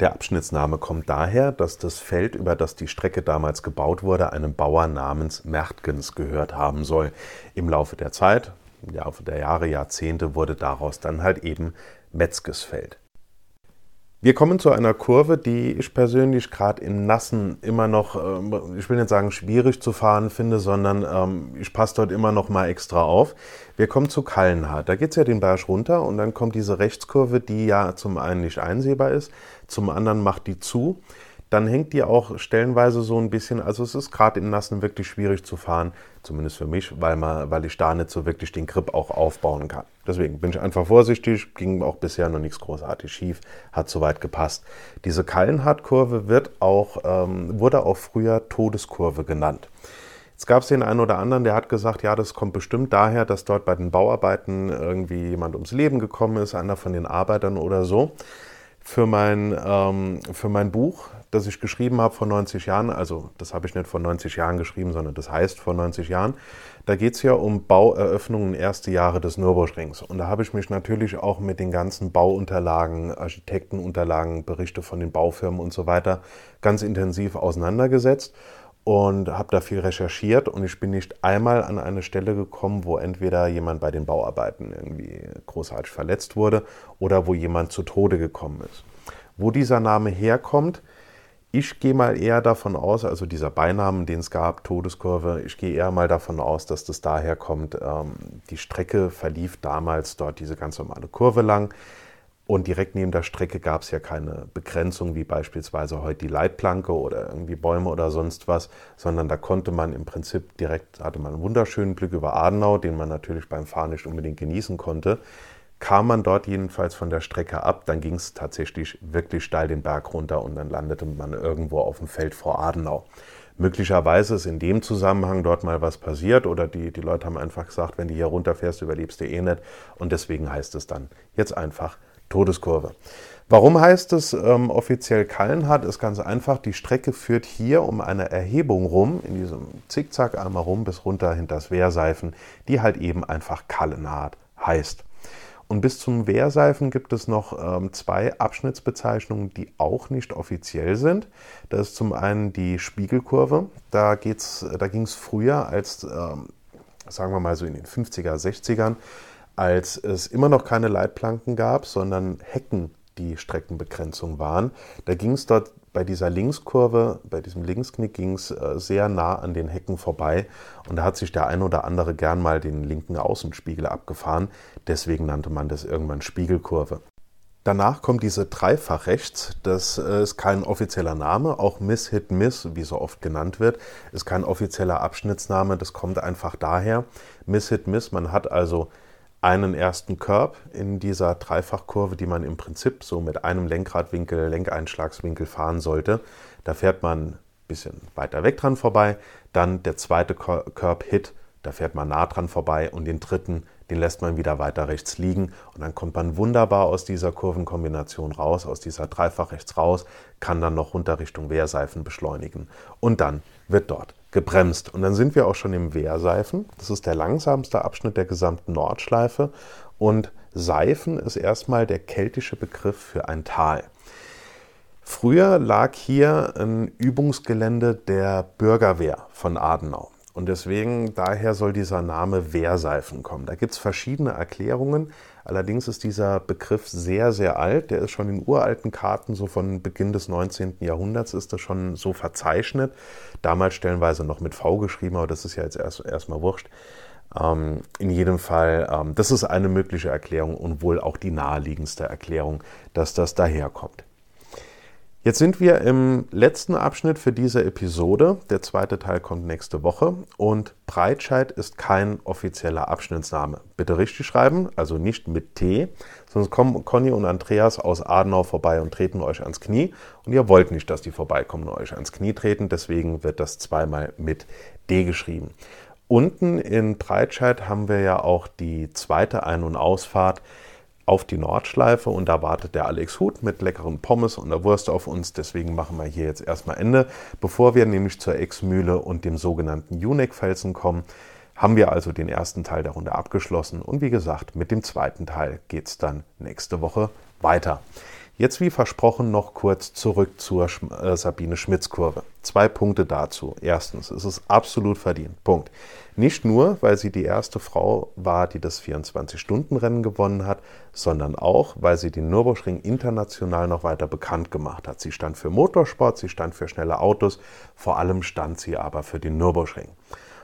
Der 0.00 0.14
Abschnittsname 0.14 0.78
kommt 0.78 1.10
daher, 1.10 1.52
dass 1.52 1.76
das 1.76 1.98
Feld, 1.98 2.34
über 2.34 2.56
das 2.56 2.74
die 2.74 2.88
Strecke 2.88 3.20
damals 3.20 3.62
gebaut 3.62 4.02
wurde, 4.02 4.32
einem 4.32 4.54
Bauer 4.54 4.86
namens 4.86 5.44
Mertgens 5.44 6.14
gehört 6.14 6.54
haben 6.54 6.84
soll. 6.84 7.12
Im 7.54 7.68
Laufe 7.68 7.96
der 7.96 8.10
Zeit, 8.10 8.52
im 8.82 8.94
Laufe 8.94 9.22
der 9.22 9.38
Jahre, 9.38 9.66
Jahrzehnte 9.66 10.34
wurde 10.34 10.54
daraus 10.54 11.00
dann 11.00 11.22
halt 11.22 11.44
eben 11.44 11.74
Metzgesfeld. 12.12 12.98
Wir 14.22 14.34
kommen 14.34 14.58
zu 14.58 14.70
einer 14.70 14.92
Kurve, 14.92 15.38
die 15.38 15.72
ich 15.72 15.94
persönlich 15.94 16.50
gerade 16.50 16.82
im 16.82 17.06
Nassen 17.06 17.56
immer 17.62 17.88
noch, 17.88 18.16
ähm, 18.16 18.76
ich 18.76 18.90
will 18.90 18.98
nicht 18.98 19.08
sagen 19.08 19.30
schwierig 19.30 19.80
zu 19.80 19.92
fahren 19.92 20.28
finde, 20.28 20.58
sondern 20.58 21.06
ähm, 21.10 21.54
ich 21.58 21.72
passe 21.72 21.94
dort 21.94 22.12
immer 22.12 22.30
noch 22.30 22.50
mal 22.50 22.68
extra 22.68 23.02
auf. 23.02 23.34
Wir 23.78 23.86
kommen 23.86 24.10
zu 24.10 24.20
Kallenhardt. 24.20 24.90
Da 24.90 24.96
geht 24.96 25.10
es 25.12 25.16
ja 25.16 25.24
den 25.24 25.40
Berg 25.40 25.66
runter 25.68 26.02
und 26.02 26.18
dann 26.18 26.34
kommt 26.34 26.54
diese 26.54 26.78
Rechtskurve, 26.78 27.40
die 27.40 27.64
ja 27.64 27.96
zum 27.96 28.18
einen 28.18 28.42
nicht 28.42 28.58
einsehbar 28.58 29.10
ist, 29.10 29.32
zum 29.66 29.88
anderen 29.88 30.22
macht 30.22 30.48
die 30.48 30.60
zu 30.60 31.00
dann 31.50 31.66
hängt 31.66 31.92
die 31.92 32.04
auch 32.04 32.38
stellenweise 32.38 33.02
so 33.02 33.18
ein 33.18 33.28
bisschen, 33.28 33.60
also 33.60 33.82
es 33.82 33.96
ist 33.96 34.12
gerade 34.12 34.38
im 34.38 34.50
Nassen 34.50 34.82
wirklich 34.82 35.08
schwierig 35.08 35.44
zu 35.44 35.56
fahren, 35.56 35.92
zumindest 36.22 36.56
für 36.56 36.66
mich, 36.66 37.00
weil, 37.00 37.16
man, 37.16 37.50
weil 37.50 37.64
ich 37.64 37.76
da 37.76 37.92
nicht 37.92 38.10
so 38.10 38.24
wirklich 38.24 38.52
den 38.52 38.66
Grip 38.66 38.94
auch 38.94 39.10
aufbauen 39.10 39.66
kann. 39.66 39.84
Deswegen 40.06 40.38
bin 40.38 40.50
ich 40.50 40.60
einfach 40.60 40.86
vorsichtig, 40.86 41.54
ging 41.54 41.82
auch 41.82 41.96
bisher 41.96 42.28
noch 42.28 42.38
nichts 42.38 42.60
großartig 42.60 43.12
schief, 43.12 43.40
hat 43.72 43.88
soweit 43.88 44.20
gepasst. 44.20 44.64
Diese 45.04 45.24
Kallenhardt-Kurve 45.24 46.28
wird 46.28 46.52
auch, 46.60 46.98
ähm, 47.04 47.58
wurde 47.58 47.84
auch 47.84 47.96
früher 47.96 48.48
Todeskurve 48.48 49.24
genannt. 49.24 49.68
Jetzt 50.32 50.46
gab 50.46 50.62
es 50.62 50.68
den 50.68 50.84
einen 50.84 51.00
oder 51.00 51.18
anderen, 51.18 51.44
der 51.44 51.54
hat 51.54 51.68
gesagt, 51.68 52.02
ja, 52.02 52.14
das 52.14 52.32
kommt 52.32 52.52
bestimmt 52.52 52.92
daher, 52.92 53.26
dass 53.26 53.44
dort 53.44 53.64
bei 53.64 53.74
den 53.74 53.90
Bauarbeiten 53.90 54.70
irgendwie 54.70 55.28
jemand 55.28 55.54
ums 55.54 55.72
Leben 55.72 55.98
gekommen 55.98 56.36
ist, 56.36 56.54
einer 56.54 56.76
von 56.76 56.92
den 56.92 57.06
Arbeitern 57.06 57.58
oder 57.58 57.84
so. 57.84 58.12
Für 58.82 59.06
mein, 59.06 59.56
ähm, 59.64 60.20
für 60.32 60.48
mein 60.48 60.70
Buch 60.70 61.10
das 61.30 61.46
ich 61.46 61.60
geschrieben 61.60 62.00
habe 62.00 62.14
vor 62.14 62.26
90 62.26 62.66
Jahren, 62.66 62.90
also 62.90 63.30
das 63.38 63.54
habe 63.54 63.66
ich 63.66 63.74
nicht 63.74 63.86
vor 63.86 64.00
90 64.00 64.36
Jahren 64.36 64.56
geschrieben, 64.56 64.92
sondern 64.92 65.14
das 65.14 65.30
heißt 65.30 65.60
vor 65.60 65.74
90 65.74 66.08
Jahren, 66.08 66.34
da 66.86 66.96
geht 66.96 67.14
es 67.14 67.22
ja 67.22 67.32
um 67.32 67.66
Baueröffnungen 67.66 68.54
erste 68.54 68.90
Jahre 68.90 69.20
des 69.20 69.38
Nürburgrings. 69.38 70.02
Und 70.02 70.18
da 70.18 70.26
habe 70.26 70.42
ich 70.42 70.54
mich 70.54 70.70
natürlich 70.70 71.16
auch 71.16 71.38
mit 71.38 71.60
den 71.60 71.70
ganzen 71.70 72.10
Bauunterlagen, 72.10 73.14
Architektenunterlagen, 73.14 74.44
Berichte 74.44 74.82
von 74.82 74.98
den 74.98 75.12
Baufirmen 75.12 75.60
und 75.60 75.72
so 75.72 75.86
weiter 75.86 76.22
ganz 76.60 76.82
intensiv 76.82 77.36
auseinandergesetzt 77.36 78.34
und 78.84 79.28
habe 79.28 79.48
da 79.50 79.60
viel 79.60 79.80
recherchiert 79.80 80.48
und 80.48 80.64
ich 80.64 80.80
bin 80.80 80.90
nicht 80.90 81.22
einmal 81.22 81.62
an 81.62 81.78
eine 81.78 82.02
Stelle 82.02 82.34
gekommen, 82.34 82.84
wo 82.84 82.96
entweder 82.96 83.46
jemand 83.46 83.80
bei 83.80 83.90
den 83.90 84.06
Bauarbeiten 84.06 84.72
irgendwie 84.72 85.20
großartig 85.46 85.92
verletzt 85.92 86.36
wurde 86.36 86.64
oder 86.98 87.26
wo 87.26 87.34
jemand 87.34 87.72
zu 87.72 87.82
Tode 87.82 88.18
gekommen 88.18 88.62
ist. 88.70 88.84
Wo 89.36 89.50
dieser 89.50 89.80
Name 89.80 90.10
herkommt, 90.10 90.82
ich 91.52 91.80
gehe 91.80 91.94
mal 91.94 92.20
eher 92.20 92.40
davon 92.40 92.76
aus, 92.76 93.04
also 93.04 93.26
dieser 93.26 93.50
Beinamen, 93.50 94.06
den 94.06 94.20
es 94.20 94.30
gab, 94.30 94.62
Todeskurve, 94.62 95.42
ich 95.44 95.58
gehe 95.58 95.74
eher 95.74 95.90
mal 95.90 96.06
davon 96.06 96.38
aus, 96.38 96.64
dass 96.64 96.84
das 96.84 97.00
daher 97.00 97.34
kommt. 97.34 97.76
Ähm, 97.80 98.12
die 98.50 98.56
Strecke 98.56 99.10
verlief 99.10 99.56
damals 99.56 100.16
dort 100.16 100.38
diese 100.38 100.54
ganz 100.54 100.78
normale 100.78 101.08
Kurve 101.08 101.42
lang. 101.42 101.74
Und 102.50 102.66
direkt 102.66 102.96
neben 102.96 103.12
der 103.12 103.22
Strecke 103.22 103.60
gab 103.60 103.82
es 103.82 103.92
ja 103.92 104.00
keine 104.00 104.48
Begrenzung, 104.52 105.14
wie 105.14 105.22
beispielsweise 105.22 106.02
heute 106.02 106.26
die 106.26 106.32
Leitplanke 106.32 106.92
oder 106.92 107.28
irgendwie 107.28 107.54
Bäume 107.54 107.88
oder 107.88 108.10
sonst 108.10 108.48
was, 108.48 108.70
sondern 108.96 109.28
da 109.28 109.36
konnte 109.36 109.70
man 109.70 109.92
im 109.92 110.04
Prinzip 110.04 110.56
direkt, 110.56 110.98
hatte 110.98 111.20
man 111.20 111.34
einen 111.34 111.42
wunderschönen 111.42 111.94
Blick 111.94 112.12
über 112.12 112.34
Adenau, 112.34 112.78
den 112.78 112.96
man 112.96 113.08
natürlich 113.08 113.48
beim 113.48 113.66
Fahren 113.66 113.90
nicht 113.90 114.04
unbedingt 114.04 114.40
genießen 114.40 114.76
konnte 114.76 115.20
kam 115.78 116.08
man 116.08 116.22
dort 116.22 116.46
jedenfalls 116.46 116.94
von 116.94 117.08
der 117.08 117.22
Strecke 117.22 117.62
ab, 117.62 117.86
dann 117.86 118.02
ging 118.02 118.16
es 118.16 118.34
tatsächlich 118.34 118.98
wirklich 119.00 119.42
steil 119.44 119.66
den 119.66 119.80
Berg 119.80 120.12
runter 120.12 120.42
und 120.44 120.54
dann 120.54 120.68
landete 120.68 121.06
man 121.06 121.32
irgendwo 121.32 121.78
auf 121.78 121.98
dem 121.98 122.06
Feld 122.06 122.34
vor 122.34 122.62
Adenau. 122.62 123.06
Möglicherweise 123.56 124.34
ist 124.34 124.44
in 124.44 124.58
dem 124.58 124.82
Zusammenhang 124.82 125.42
dort 125.42 125.64
mal 125.64 125.80
was 125.80 125.96
passiert 125.96 126.46
oder 126.46 126.68
die, 126.68 126.92
die 126.92 127.00
Leute 127.00 127.24
haben 127.24 127.38
einfach 127.38 127.66
gesagt, 127.66 127.96
wenn 127.96 128.08
du 128.08 128.14
hier 128.14 128.26
runterfährst, 128.26 128.82
überlebst 128.82 129.22
du 129.22 129.26
eh 129.26 129.40
nicht. 129.40 129.62
Und 129.96 130.12
deswegen 130.12 130.52
heißt 130.52 130.74
es 130.74 130.86
dann 130.86 131.08
jetzt 131.34 131.56
einfach 131.56 131.96
Todeskurve. 132.30 132.94
Warum 133.50 133.80
heißt 133.80 134.12
es 134.12 134.32
ähm, 134.32 134.70
offiziell 134.70 135.24
Kallenhardt? 135.24 135.84
Ist 135.84 135.98
ganz 135.98 136.20
einfach, 136.20 136.58
die 136.58 136.72
Strecke 136.72 137.12
führt 137.12 137.44
hier 137.44 137.82
um 137.82 138.00
eine 138.00 138.30
Erhebung 138.30 138.86
rum, 138.86 139.20
in 139.24 139.34
diesem 139.34 139.66
Zickzack 139.88 140.38
einmal 140.38 140.62
rum 140.62 140.84
bis 140.84 141.04
runter 141.04 141.34
hinter 141.34 141.56
das 141.56 141.72
Wehrseifen, 141.72 142.34
die 142.68 142.80
halt 142.80 142.96
eben 142.96 143.24
einfach 143.24 143.64
Kallenhardt 143.66 144.38
heißt. 144.64 145.02
Und 145.66 145.80
bis 145.82 145.98
zum 145.98 146.28
Wehrseifen 146.28 146.90
gibt 146.90 147.12
es 147.12 147.28
noch 147.28 147.56
ähm, 147.60 147.92
zwei 147.92 148.38
Abschnittsbezeichnungen, 148.38 149.54
die 149.54 149.72
auch 149.78 150.10
nicht 150.10 150.32
offiziell 150.32 150.94
sind. 150.94 151.28
Das 151.68 151.88
ist 151.88 151.96
zum 151.96 152.12
einen 152.12 152.52
die 152.52 152.78
Spiegelkurve. 152.78 153.66
Da, 153.90 154.16
da 154.16 154.88
ging 154.88 155.02
es 155.02 155.14
früher 155.14 155.68
als, 155.68 156.04
ähm, 156.04 156.48
sagen 157.08 157.32
wir 157.32 157.40
mal 157.40 157.56
so 157.56 157.66
in 157.66 157.74
den 157.74 157.84
50er, 157.84 158.34
60ern, 158.34 158.96
als 159.60 159.98
es 159.98 160.26
immer 160.26 160.48
noch 160.48 160.64
keine 160.64 160.88
Leitplanken 160.88 161.54
gab, 161.54 161.84
sondern 161.84 162.38
Hecken, 162.42 162.94
die 163.18 163.36
Streckenbegrenzung 163.36 164.38
waren. 164.38 164.70
Da 165.04 165.14
ging 165.14 165.32
es 165.32 165.44
dort 165.44 165.72
bei 165.92 166.02
dieser 166.02 166.30
Linkskurve, 166.30 167.20
bei 167.24 167.42
diesem 167.42 167.64
Linksknick 167.64 168.14
ging 168.14 168.36
es 168.36 168.50
äh, 168.50 168.78
sehr 168.78 169.10
nah 169.10 169.34
an 169.34 169.52
den 169.52 169.68
Hecken 169.68 169.98
vorbei 169.98 170.46
und 170.88 170.96
da 170.96 171.04
hat 171.04 171.18
sich 171.18 171.30
der 171.30 171.46
ein 171.46 171.60
oder 171.60 171.84
andere 171.84 172.14
gern 172.14 172.40
mal 172.40 172.58
den 172.58 172.84
linken 172.84 173.18
Außenspiegel 173.18 173.84
abgefahren. 173.84 174.48
Deswegen 174.86 175.26
nannte 175.26 175.50
man 175.50 175.68
das 175.68 175.84
irgendwann 175.84 176.22
Spiegelkurve. 176.22 177.02
Danach 177.62 178.00
kommt 178.00 178.22
diese 178.22 178.46
Dreifach 178.46 179.06
rechts. 179.08 179.58
Das 179.62 179.98
äh, 179.98 180.22
ist 180.22 180.38
kein 180.38 180.64
offizieller 180.64 181.14
Name. 181.14 181.58
Auch 181.58 181.80
Miss 181.80 182.08
Hit 182.08 182.30
Miss, 182.30 182.68
wie 182.74 182.84
so 182.84 182.98
oft 182.98 183.20
genannt 183.20 183.60
wird, 183.60 183.78
ist 184.12 184.24
kein 184.24 184.42
offizieller 184.42 185.02
Abschnittsname. 185.02 185.76
Das 185.76 185.92
kommt 185.92 186.18
einfach 186.18 186.56
daher. 186.56 187.04
Miss 187.44 187.68
Hit 187.68 187.88
Miss, 187.88 188.10
man 188.10 188.32
hat 188.32 188.50
also 188.50 188.88
einen 189.40 189.74
ersten 189.74 190.18
Curb 190.18 190.56
in 190.72 190.98
dieser 191.00 191.34
Dreifachkurve, 191.34 192.16
die 192.16 192.26
man 192.26 192.44
im 192.44 192.56
Prinzip 192.56 193.04
so 193.04 193.20
mit 193.20 193.44
einem 193.44 193.66
Lenkradwinkel, 193.66 194.48
Lenkeinschlagswinkel 194.48 195.46
fahren 195.46 195.80
sollte. 195.80 196.20
Da 196.64 196.74
fährt 196.74 197.02
man 197.02 197.28
ein 197.28 197.38
bisschen 197.66 198.00
weiter 198.14 198.42
weg 198.42 198.58
dran 198.58 198.76
vorbei. 198.76 199.16
Dann 199.52 199.82
der 199.82 199.96
zweite 199.96 200.34
Curb-Hit, 200.34 201.32
da 201.62 201.72
fährt 201.72 201.94
man 201.94 202.08
nah 202.08 202.26
dran 202.26 202.48
vorbei. 202.48 202.90
Und 202.90 203.06
den 203.06 203.18
dritten, 203.18 203.64
den 203.88 203.98
lässt 203.98 204.20
man 204.20 204.36
wieder 204.36 204.58
weiter 204.58 204.88
rechts 204.88 205.16
liegen. 205.16 205.52
Und 205.74 205.80
dann 205.80 205.94
kommt 205.94 206.14
man 206.14 206.36
wunderbar 206.36 206.84
aus 206.84 207.06
dieser 207.06 207.32
Kurvenkombination 207.32 208.32
raus, 208.32 208.66
aus 208.66 208.80
dieser 208.80 209.06
Dreifach 209.06 209.52
rechts 209.52 209.76
raus, 209.78 210.04
kann 210.40 210.60
dann 210.60 210.74
noch 210.74 210.92
runter 210.92 211.18
Richtung 211.18 211.48
Wehrseifen 211.48 212.04
beschleunigen. 212.04 212.68
Und 213.00 213.22
dann 213.22 213.42
wird 213.68 213.90
dort 213.90 214.14
gebremst. 214.30 214.92
Und 214.92 215.02
dann 215.02 215.14
sind 215.14 215.34
wir 215.34 215.46
auch 215.46 215.54
schon 215.54 215.72
im 215.72 215.94
Wehrseifen. 215.94 216.66
Das 216.78 216.90
ist 216.90 217.06
der 217.06 217.14
langsamste 217.14 217.84
Abschnitt 217.84 218.16
der 218.16 218.24
gesamten 218.24 218.72
Nordschleife. 218.72 219.50
Und 219.98 220.32
Seifen 220.52 221.18
ist 221.18 221.36
erstmal 221.36 221.86
der 221.86 221.98
keltische 221.98 222.56
Begriff 222.56 222.96
für 222.96 223.28
ein 223.28 223.44
Tal. 223.44 223.84
Früher 225.02 225.58
lag 225.58 225.94
hier 225.94 226.54
ein 226.56 226.88
Übungsgelände 226.98 227.94
der 227.94 228.44
Bürgerwehr 228.58 229.26
von 229.32 229.56
Adenau. 229.56 230.10
Und 230.34 230.46
deswegen, 230.48 231.14
daher 231.14 231.54
soll 231.54 231.72
dieser 231.72 232.02
Name 232.02 232.52
Wehrseifen 232.52 233.22
kommen. 233.22 233.46
Da 233.46 233.56
gibt 233.56 233.72
es 233.72 233.78
verschiedene 233.78 234.30
Erklärungen. 234.30 235.12
Allerdings 235.44 235.88
ist 235.88 236.04
dieser 236.04 236.40
Begriff 236.40 236.88
sehr, 236.88 237.32
sehr 237.32 237.58
alt. 237.58 237.90
Der 237.90 238.00
ist 238.00 238.10
schon 238.10 238.28
in 238.28 238.42
uralten 238.46 238.90
Karten, 238.90 239.34
so 239.34 239.46
von 239.46 239.82
Beginn 239.82 240.12
des 240.12 240.28
19. 240.28 240.76
Jahrhunderts, 240.80 241.34
ist 241.34 241.52
das 241.52 241.60
schon 241.60 241.96
so 241.96 242.12
verzeichnet. 242.12 242.92
Damals 243.42 243.74
stellenweise 243.74 244.24
noch 244.24 244.40
mit 244.40 244.54
V 244.54 244.78
geschrieben, 244.78 245.16
aber 245.16 245.26
das 245.26 245.44
ist 245.44 245.56
ja 245.56 245.64
jetzt 245.64 245.76
erst, 245.76 246.04
erstmal 246.04 246.42
wurscht. 246.42 246.68
Ähm, 247.38 247.82
in 247.98 248.10
jedem 248.10 248.38
Fall, 248.38 248.88
ähm, 248.92 249.14
das 249.14 249.30
ist 249.30 249.44
eine 249.44 249.68
mögliche 249.68 250.08
Erklärung 250.08 250.56
und 250.56 250.82
wohl 250.82 251.00
auch 251.00 251.16
die 251.16 251.30
naheliegendste 251.30 252.04
Erklärung, 252.04 252.62
dass 252.92 253.14
das 253.14 253.34
daherkommt. 253.34 254.04
Jetzt 255.22 255.36
sind 255.36 255.60
wir 255.60 255.82
im 255.82 256.24
letzten 256.30 256.74
Abschnitt 256.74 257.18
für 257.18 257.30
diese 257.30 257.62
Episode. 257.62 258.38
Der 258.48 258.62
zweite 258.62 258.98
Teil 258.98 259.20
kommt 259.20 259.46
nächste 259.46 259.82
Woche 259.82 260.14
und 260.38 260.74
Breitscheid 260.86 261.52
ist 261.52 261.76
kein 261.76 262.20
offizieller 262.24 262.88
Abschnittsname. 262.88 263.60
Bitte 263.76 263.98
richtig 263.98 264.24
schreiben, 264.24 264.70
also 264.76 264.96
nicht 264.96 265.28
mit 265.28 265.56
T, 265.56 265.88
sonst 266.26 266.48
kommen 266.48 266.86
Conny 266.86 267.10
und 267.10 267.26
Andreas 267.26 267.78
aus 267.78 268.00
Adenau 268.00 268.44
vorbei 268.44 268.80
und 268.80 268.94
treten 268.94 269.20
euch 269.20 269.42
ans 269.42 269.60
Knie 269.60 269.92
und 270.24 270.32
ihr 270.32 270.48
wollt 270.48 270.70
nicht, 270.70 270.88
dass 270.88 271.02
die 271.02 271.10
vorbeikommen 271.10 271.68
und 271.68 271.76
euch 271.76 271.92
ans 271.92 272.12
Knie 272.12 272.32
treten, 272.32 272.70
deswegen 272.70 273.22
wird 273.22 273.40
das 273.40 273.58
zweimal 273.58 274.14
mit 274.16 274.46
D 274.88 275.04
geschrieben. 275.04 275.50
Unten 276.08 276.58
in 276.58 276.96
Breitscheid 276.96 277.68
haben 277.68 277.88
wir 277.88 278.00
ja 278.00 278.20
auch 278.20 278.48
die 278.48 278.88
zweite 278.94 279.44
Ein- 279.44 279.64
und 279.64 279.76
Ausfahrt 279.76 280.40
auf 281.10 281.24
die 281.24 281.38
Nordschleife 281.38 282.08
und 282.08 282.28
da 282.28 282.40
wartet 282.40 282.76
der 282.76 282.86
Alex 282.86 283.18
Huth 283.18 283.42
mit 283.42 283.62
leckeren 283.62 283.98
Pommes 283.98 284.38
und 284.38 284.48
der 284.48 284.62
Wurst 284.62 284.88
auf 284.88 285.08
uns. 285.08 285.32
Deswegen 285.32 285.74
machen 285.74 285.96
wir 285.96 286.04
hier 286.04 286.26
jetzt 286.26 286.40
erstmal 286.40 286.78
Ende. 286.78 287.08
Bevor 287.40 287.74
wir 287.74 287.84
nämlich 287.84 288.20
zur 288.20 288.36
Ex-Mühle 288.36 288.96
und 289.00 289.24
dem 289.24 289.36
sogenannten 289.36 289.98
Junek-Felsen 289.98 290.72
kommen, 290.72 291.02
haben 291.56 291.74
wir 291.74 291.90
also 291.90 292.12
den 292.12 292.28
ersten 292.28 292.62
Teil 292.62 292.84
der 292.84 292.92
Runde 292.92 293.12
abgeschlossen 293.12 293.82
und 293.82 294.00
wie 294.00 294.10
gesagt, 294.10 294.54
mit 294.54 294.70
dem 294.70 294.84
zweiten 294.84 295.26
Teil 295.26 295.58
geht 295.66 295.88
es 295.88 295.98
dann 295.98 296.22
nächste 296.38 296.80
Woche 296.80 297.10
weiter. 297.40 297.80
Jetzt 298.38 298.60
wie 298.60 298.70
versprochen 298.70 299.32
noch 299.32 299.52
kurz 299.52 299.92
zurück 299.92 300.40
zur 300.40 300.68
äh, 301.02 301.16
Sabine 301.16 301.56
Schmitz 301.56 301.88
Kurve. 301.88 302.22
Zwei 302.42 302.68
Punkte 302.68 303.04
dazu. 303.04 303.54
Erstens, 303.60 304.10
es 304.10 304.24
ist 304.24 304.42
absolut 304.48 304.96
verdient. 304.96 305.42
Punkt. 305.44 305.70
Nicht 306.16 306.44
nur, 306.44 306.78
weil 306.80 306.96
sie 306.96 307.12
die 307.12 307.24
erste 307.24 307.58
Frau 307.58 308.12
war, 308.16 308.46
die 308.46 308.60
das 308.60 308.82
24-Stunden-Rennen 308.82 310.02
gewonnen 310.02 310.46
hat, 310.46 310.60
sondern 310.92 311.36
auch, 311.36 311.76
weil 311.78 311.98
sie 311.98 312.10
den 312.10 312.30
Nürburgring 312.30 312.80
international 312.80 313.68
noch 313.68 313.84
weiter 313.84 314.06
bekannt 314.06 314.50
gemacht 314.50 314.88
hat. 314.88 315.00
Sie 315.00 315.12
stand 315.12 315.36
für 315.36 315.50
Motorsport, 315.50 316.16
sie 316.16 316.30
stand 316.30 316.54
für 316.54 316.66
schnelle 316.66 317.00
Autos, 317.00 317.40
vor 317.74 317.98
allem 317.98 318.22
stand 318.22 318.58
sie 318.58 318.76
aber 318.76 319.02
für 319.02 319.20
den 319.20 319.36
Nürburgring. 319.36 319.88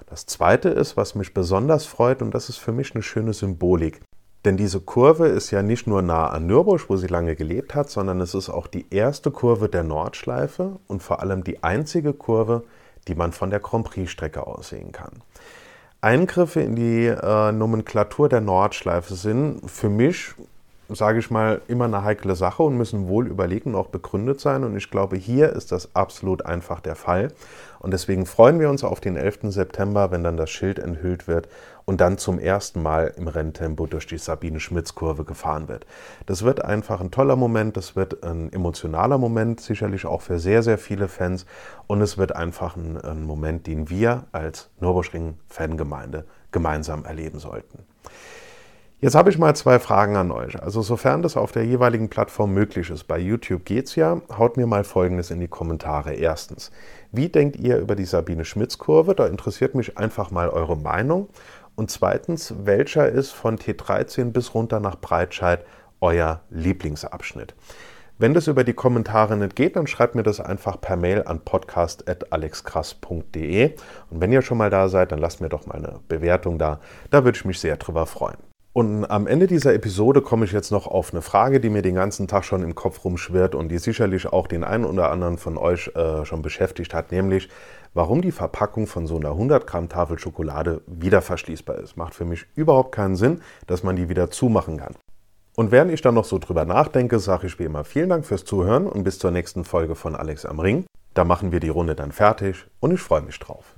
Das 0.06 0.26
Zweite 0.26 0.68
ist, 0.68 0.96
was 0.96 1.14
mich 1.14 1.34
besonders 1.34 1.86
freut, 1.86 2.20
und 2.20 2.32
das 2.32 2.48
ist 2.48 2.58
für 2.58 2.72
mich 2.72 2.94
eine 2.94 3.02
schöne 3.02 3.32
Symbolik. 3.32 4.02
Denn 4.46 4.56
diese 4.56 4.78
Kurve 4.78 5.26
ist 5.26 5.50
ja 5.50 5.60
nicht 5.60 5.88
nur 5.88 6.02
nah 6.02 6.28
an 6.28 6.46
Nürburg, 6.46 6.88
wo 6.88 6.96
sie 6.96 7.08
lange 7.08 7.34
gelebt 7.34 7.74
hat, 7.74 7.90
sondern 7.90 8.20
es 8.20 8.32
ist 8.32 8.48
auch 8.48 8.68
die 8.68 8.86
erste 8.90 9.32
Kurve 9.32 9.68
der 9.68 9.82
Nordschleife 9.82 10.78
und 10.86 11.02
vor 11.02 11.20
allem 11.20 11.42
die 11.42 11.64
einzige 11.64 12.12
Kurve, 12.12 12.62
die 13.08 13.16
man 13.16 13.32
von 13.32 13.50
der 13.50 13.58
Grand 13.58 13.86
Prix-Strecke 13.86 14.46
aus 14.46 14.68
sehen 14.68 14.92
kann. 14.92 15.10
Eingriffe 16.00 16.60
in 16.60 16.76
die 16.76 17.06
äh, 17.06 17.50
Nomenklatur 17.50 18.28
der 18.28 18.40
Nordschleife 18.40 19.16
sind 19.16 19.68
für 19.68 19.88
mich 19.88 20.34
sage 20.88 21.18
ich 21.18 21.30
mal, 21.30 21.60
immer 21.68 21.86
eine 21.86 22.04
heikle 22.04 22.36
Sache 22.36 22.62
und 22.62 22.76
müssen 22.76 23.08
wohl 23.08 23.26
überlegt 23.26 23.66
und 23.66 23.74
auch 23.74 23.88
begründet 23.88 24.40
sein. 24.40 24.62
Und 24.62 24.76
ich 24.76 24.90
glaube, 24.90 25.16
hier 25.16 25.52
ist 25.52 25.72
das 25.72 25.94
absolut 25.94 26.46
einfach 26.46 26.80
der 26.80 26.94
Fall. 26.94 27.32
Und 27.80 27.92
deswegen 27.92 28.26
freuen 28.26 28.60
wir 28.60 28.70
uns 28.70 28.84
auf 28.84 29.00
den 29.00 29.16
11. 29.16 29.52
September, 29.52 30.10
wenn 30.10 30.24
dann 30.24 30.36
das 30.36 30.50
Schild 30.50 30.78
enthüllt 30.78 31.28
wird 31.28 31.48
und 31.84 32.00
dann 32.00 32.18
zum 32.18 32.38
ersten 32.38 32.82
Mal 32.82 33.12
im 33.16 33.28
Renntempo 33.28 33.86
durch 33.86 34.06
die 34.06 34.18
Sabine-Schmitz-Kurve 34.18 35.24
gefahren 35.24 35.68
wird. 35.68 35.86
Das 36.26 36.42
wird 36.42 36.64
einfach 36.64 37.00
ein 37.00 37.10
toller 37.10 37.36
Moment, 37.36 37.76
das 37.76 37.94
wird 37.96 38.24
ein 38.24 38.52
emotionaler 38.52 39.18
Moment, 39.18 39.60
sicherlich 39.60 40.06
auch 40.06 40.22
für 40.22 40.38
sehr, 40.38 40.62
sehr 40.62 40.78
viele 40.78 41.08
Fans. 41.08 41.46
Und 41.86 42.00
es 42.00 42.18
wird 42.18 42.34
einfach 42.34 42.76
ein, 42.76 43.00
ein 43.00 43.22
Moment, 43.24 43.66
den 43.66 43.88
wir 43.90 44.24
als 44.32 44.70
Nürburgring-Fangemeinde 44.80 46.24
gemeinsam 46.50 47.04
erleben 47.04 47.38
sollten. 47.38 47.84
Jetzt 48.98 49.14
habe 49.14 49.28
ich 49.28 49.36
mal 49.36 49.54
zwei 49.54 49.78
Fragen 49.78 50.16
an 50.16 50.30
euch. 50.30 50.58
Also 50.62 50.80
sofern 50.80 51.20
das 51.20 51.36
auf 51.36 51.52
der 51.52 51.66
jeweiligen 51.66 52.08
Plattform 52.08 52.54
möglich 52.54 52.88
ist, 52.88 53.04
bei 53.04 53.18
YouTube 53.18 53.66
geht 53.66 53.88
es 53.88 53.94
ja, 53.94 54.22
haut 54.38 54.56
mir 54.56 54.66
mal 54.66 54.84
Folgendes 54.84 55.30
in 55.30 55.38
die 55.38 55.48
Kommentare. 55.48 56.14
Erstens, 56.14 56.70
wie 57.12 57.28
denkt 57.28 57.56
ihr 57.56 57.76
über 57.76 57.94
die 57.94 58.06
Sabine-Schmitz-Kurve? 58.06 59.14
Da 59.14 59.26
interessiert 59.26 59.74
mich 59.74 59.98
einfach 59.98 60.30
mal 60.30 60.48
eure 60.48 60.78
Meinung. 60.78 61.28
Und 61.74 61.90
zweitens, 61.90 62.54
welcher 62.64 63.06
ist 63.06 63.32
von 63.32 63.58
T13 63.58 64.32
bis 64.32 64.54
runter 64.54 64.80
nach 64.80 64.98
Breitscheid 64.98 65.62
euer 66.00 66.40
Lieblingsabschnitt? 66.48 67.54
Wenn 68.16 68.32
das 68.32 68.46
über 68.46 68.64
die 68.64 68.72
Kommentare 68.72 69.36
nicht 69.36 69.56
geht, 69.56 69.76
dann 69.76 69.86
schreibt 69.86 70.14
mir 70.14 70.22
das 70.22 70.40
einfach 70.40 70.80
per 70.80 70.96
Mail 70.96 71.24
an 71.26 71.40
podcast.alexkrass.de. 71.40 73.74
Und 74.08 74.22
wenn 74.22 74.32
ihr 74.32 74.40
schon 74.40 74.56
mal 74.56 74.70
da 74.70 74.88
seid, 74.88 75.12
dann 75.12 75.18
lasst 75.18 75.42
mir 75.42 75.50
doch 75.50 75.66
mal 75.66 75.76
eine 75.76 76.00
Bewertung 76.08 76.58
da. 76.58 76.80
Da 77.10 77.26
würde 77.26 77.36
ich 77.36 77.44
mich 77.44 77.60
sehr 77.60 77.76
drüber 77.76 78.06
freuen. 78.06 78.45
Und 78.76 79.06
am 79.06 79.26
Ende 79.26 79.46
dieser 79.46 79.72
Episode 79.72 80.20
komme 80.20 80.44
ich 80.44 80.52
jetzt 80.52 80.70
noch 80.70 80.86
auf 80.86 81.10
eine 81.10 81.22
Frage, 81.22 81.60
die 81.60 81.70
mir 81.70 81.80
den 81.80 81.94
ganzen 81.94 82.28
Tag 82.28 82.44
schon 82.44 82.62
im 82.62 82.74
Kopf 82.74 83.06
rumschwirrt 83.06 83.54
und 83.54 83.70
die 83.70 83.78
sicherlich 83.78 84.26
auch 84.26 84.46
den 84.46 84.64
einen 84.64 84.84
oder 84.84 85.10
anderen 85.10 85.38
von 85.38 85.56
euch 85.56 85.90
äh, 85.94 86.26
schon 86.26 86.42
beschäftigt 86.42 86.92
hat, 86.92 87.10
nämlich 87.10 87.48
warum 87.94 88.20
die 88.20 88.32
Verpackung 88.32 88.86
von 88.86 89.06
so 89.06 89.16
einer 89.16 89.30
100 89.30 89.66
Gramm 89.66 89.88
Tafel 89.88 90.18
Schokolade 90.18 90.82
wieder 90.86 91.22
verschließbar 91.22 91.78
ist. 91.78 91.96
Macht 91.96 92.14
für 92.14 92.26
mich 92.26 92.44
überhaupt 92.54 92.94
keinen 92.94 93.16
Sinn, 93.16 93.40
dass 93.66 93.82
man 93.82 93.96
die 93.96 94.10
wieder 94.10 94.30
zumachen 94.30 94.76
kann. 94.76 94.94
Und 95.54 95.70
während 95.70 95.90
ich 95.90 96.02
dann 96.02 96.14
noch 96.14 96.26
so 96.26 96.38
drüber 96.38 96.66
nachdenke, 96.66 97.18
sage 97.18 97.46
ich 97.46 97.58
wie 97.58 97.64
immer 97.64 97.82
vielen 97.82 98.10
Dank 98.10 98.26
fürs 98.26 98.44
Zuhören 98.44 98.86
und 98.86 99.04
bis 99.04 99.18
zur 99.18 99.30
nächsten 99.30 99.64
Folge 99.64 99.94
von 99.94 100.14
Alex 100.14 100.44
am 100.44 100.60
Ring. 100.60 100.84
Da 101.14 101.24
machen 101.24 101.50
wir 101.50 101.60
die 101.60 101.70
Runde 101.70 101.94
dann 101.94 102.12
fertig 102.12 102.66
und 102.80 102.92
ich 102.92 103.00
freue 103.00 103.22
mich 103.22 103.38
drauf. 103.38 103.74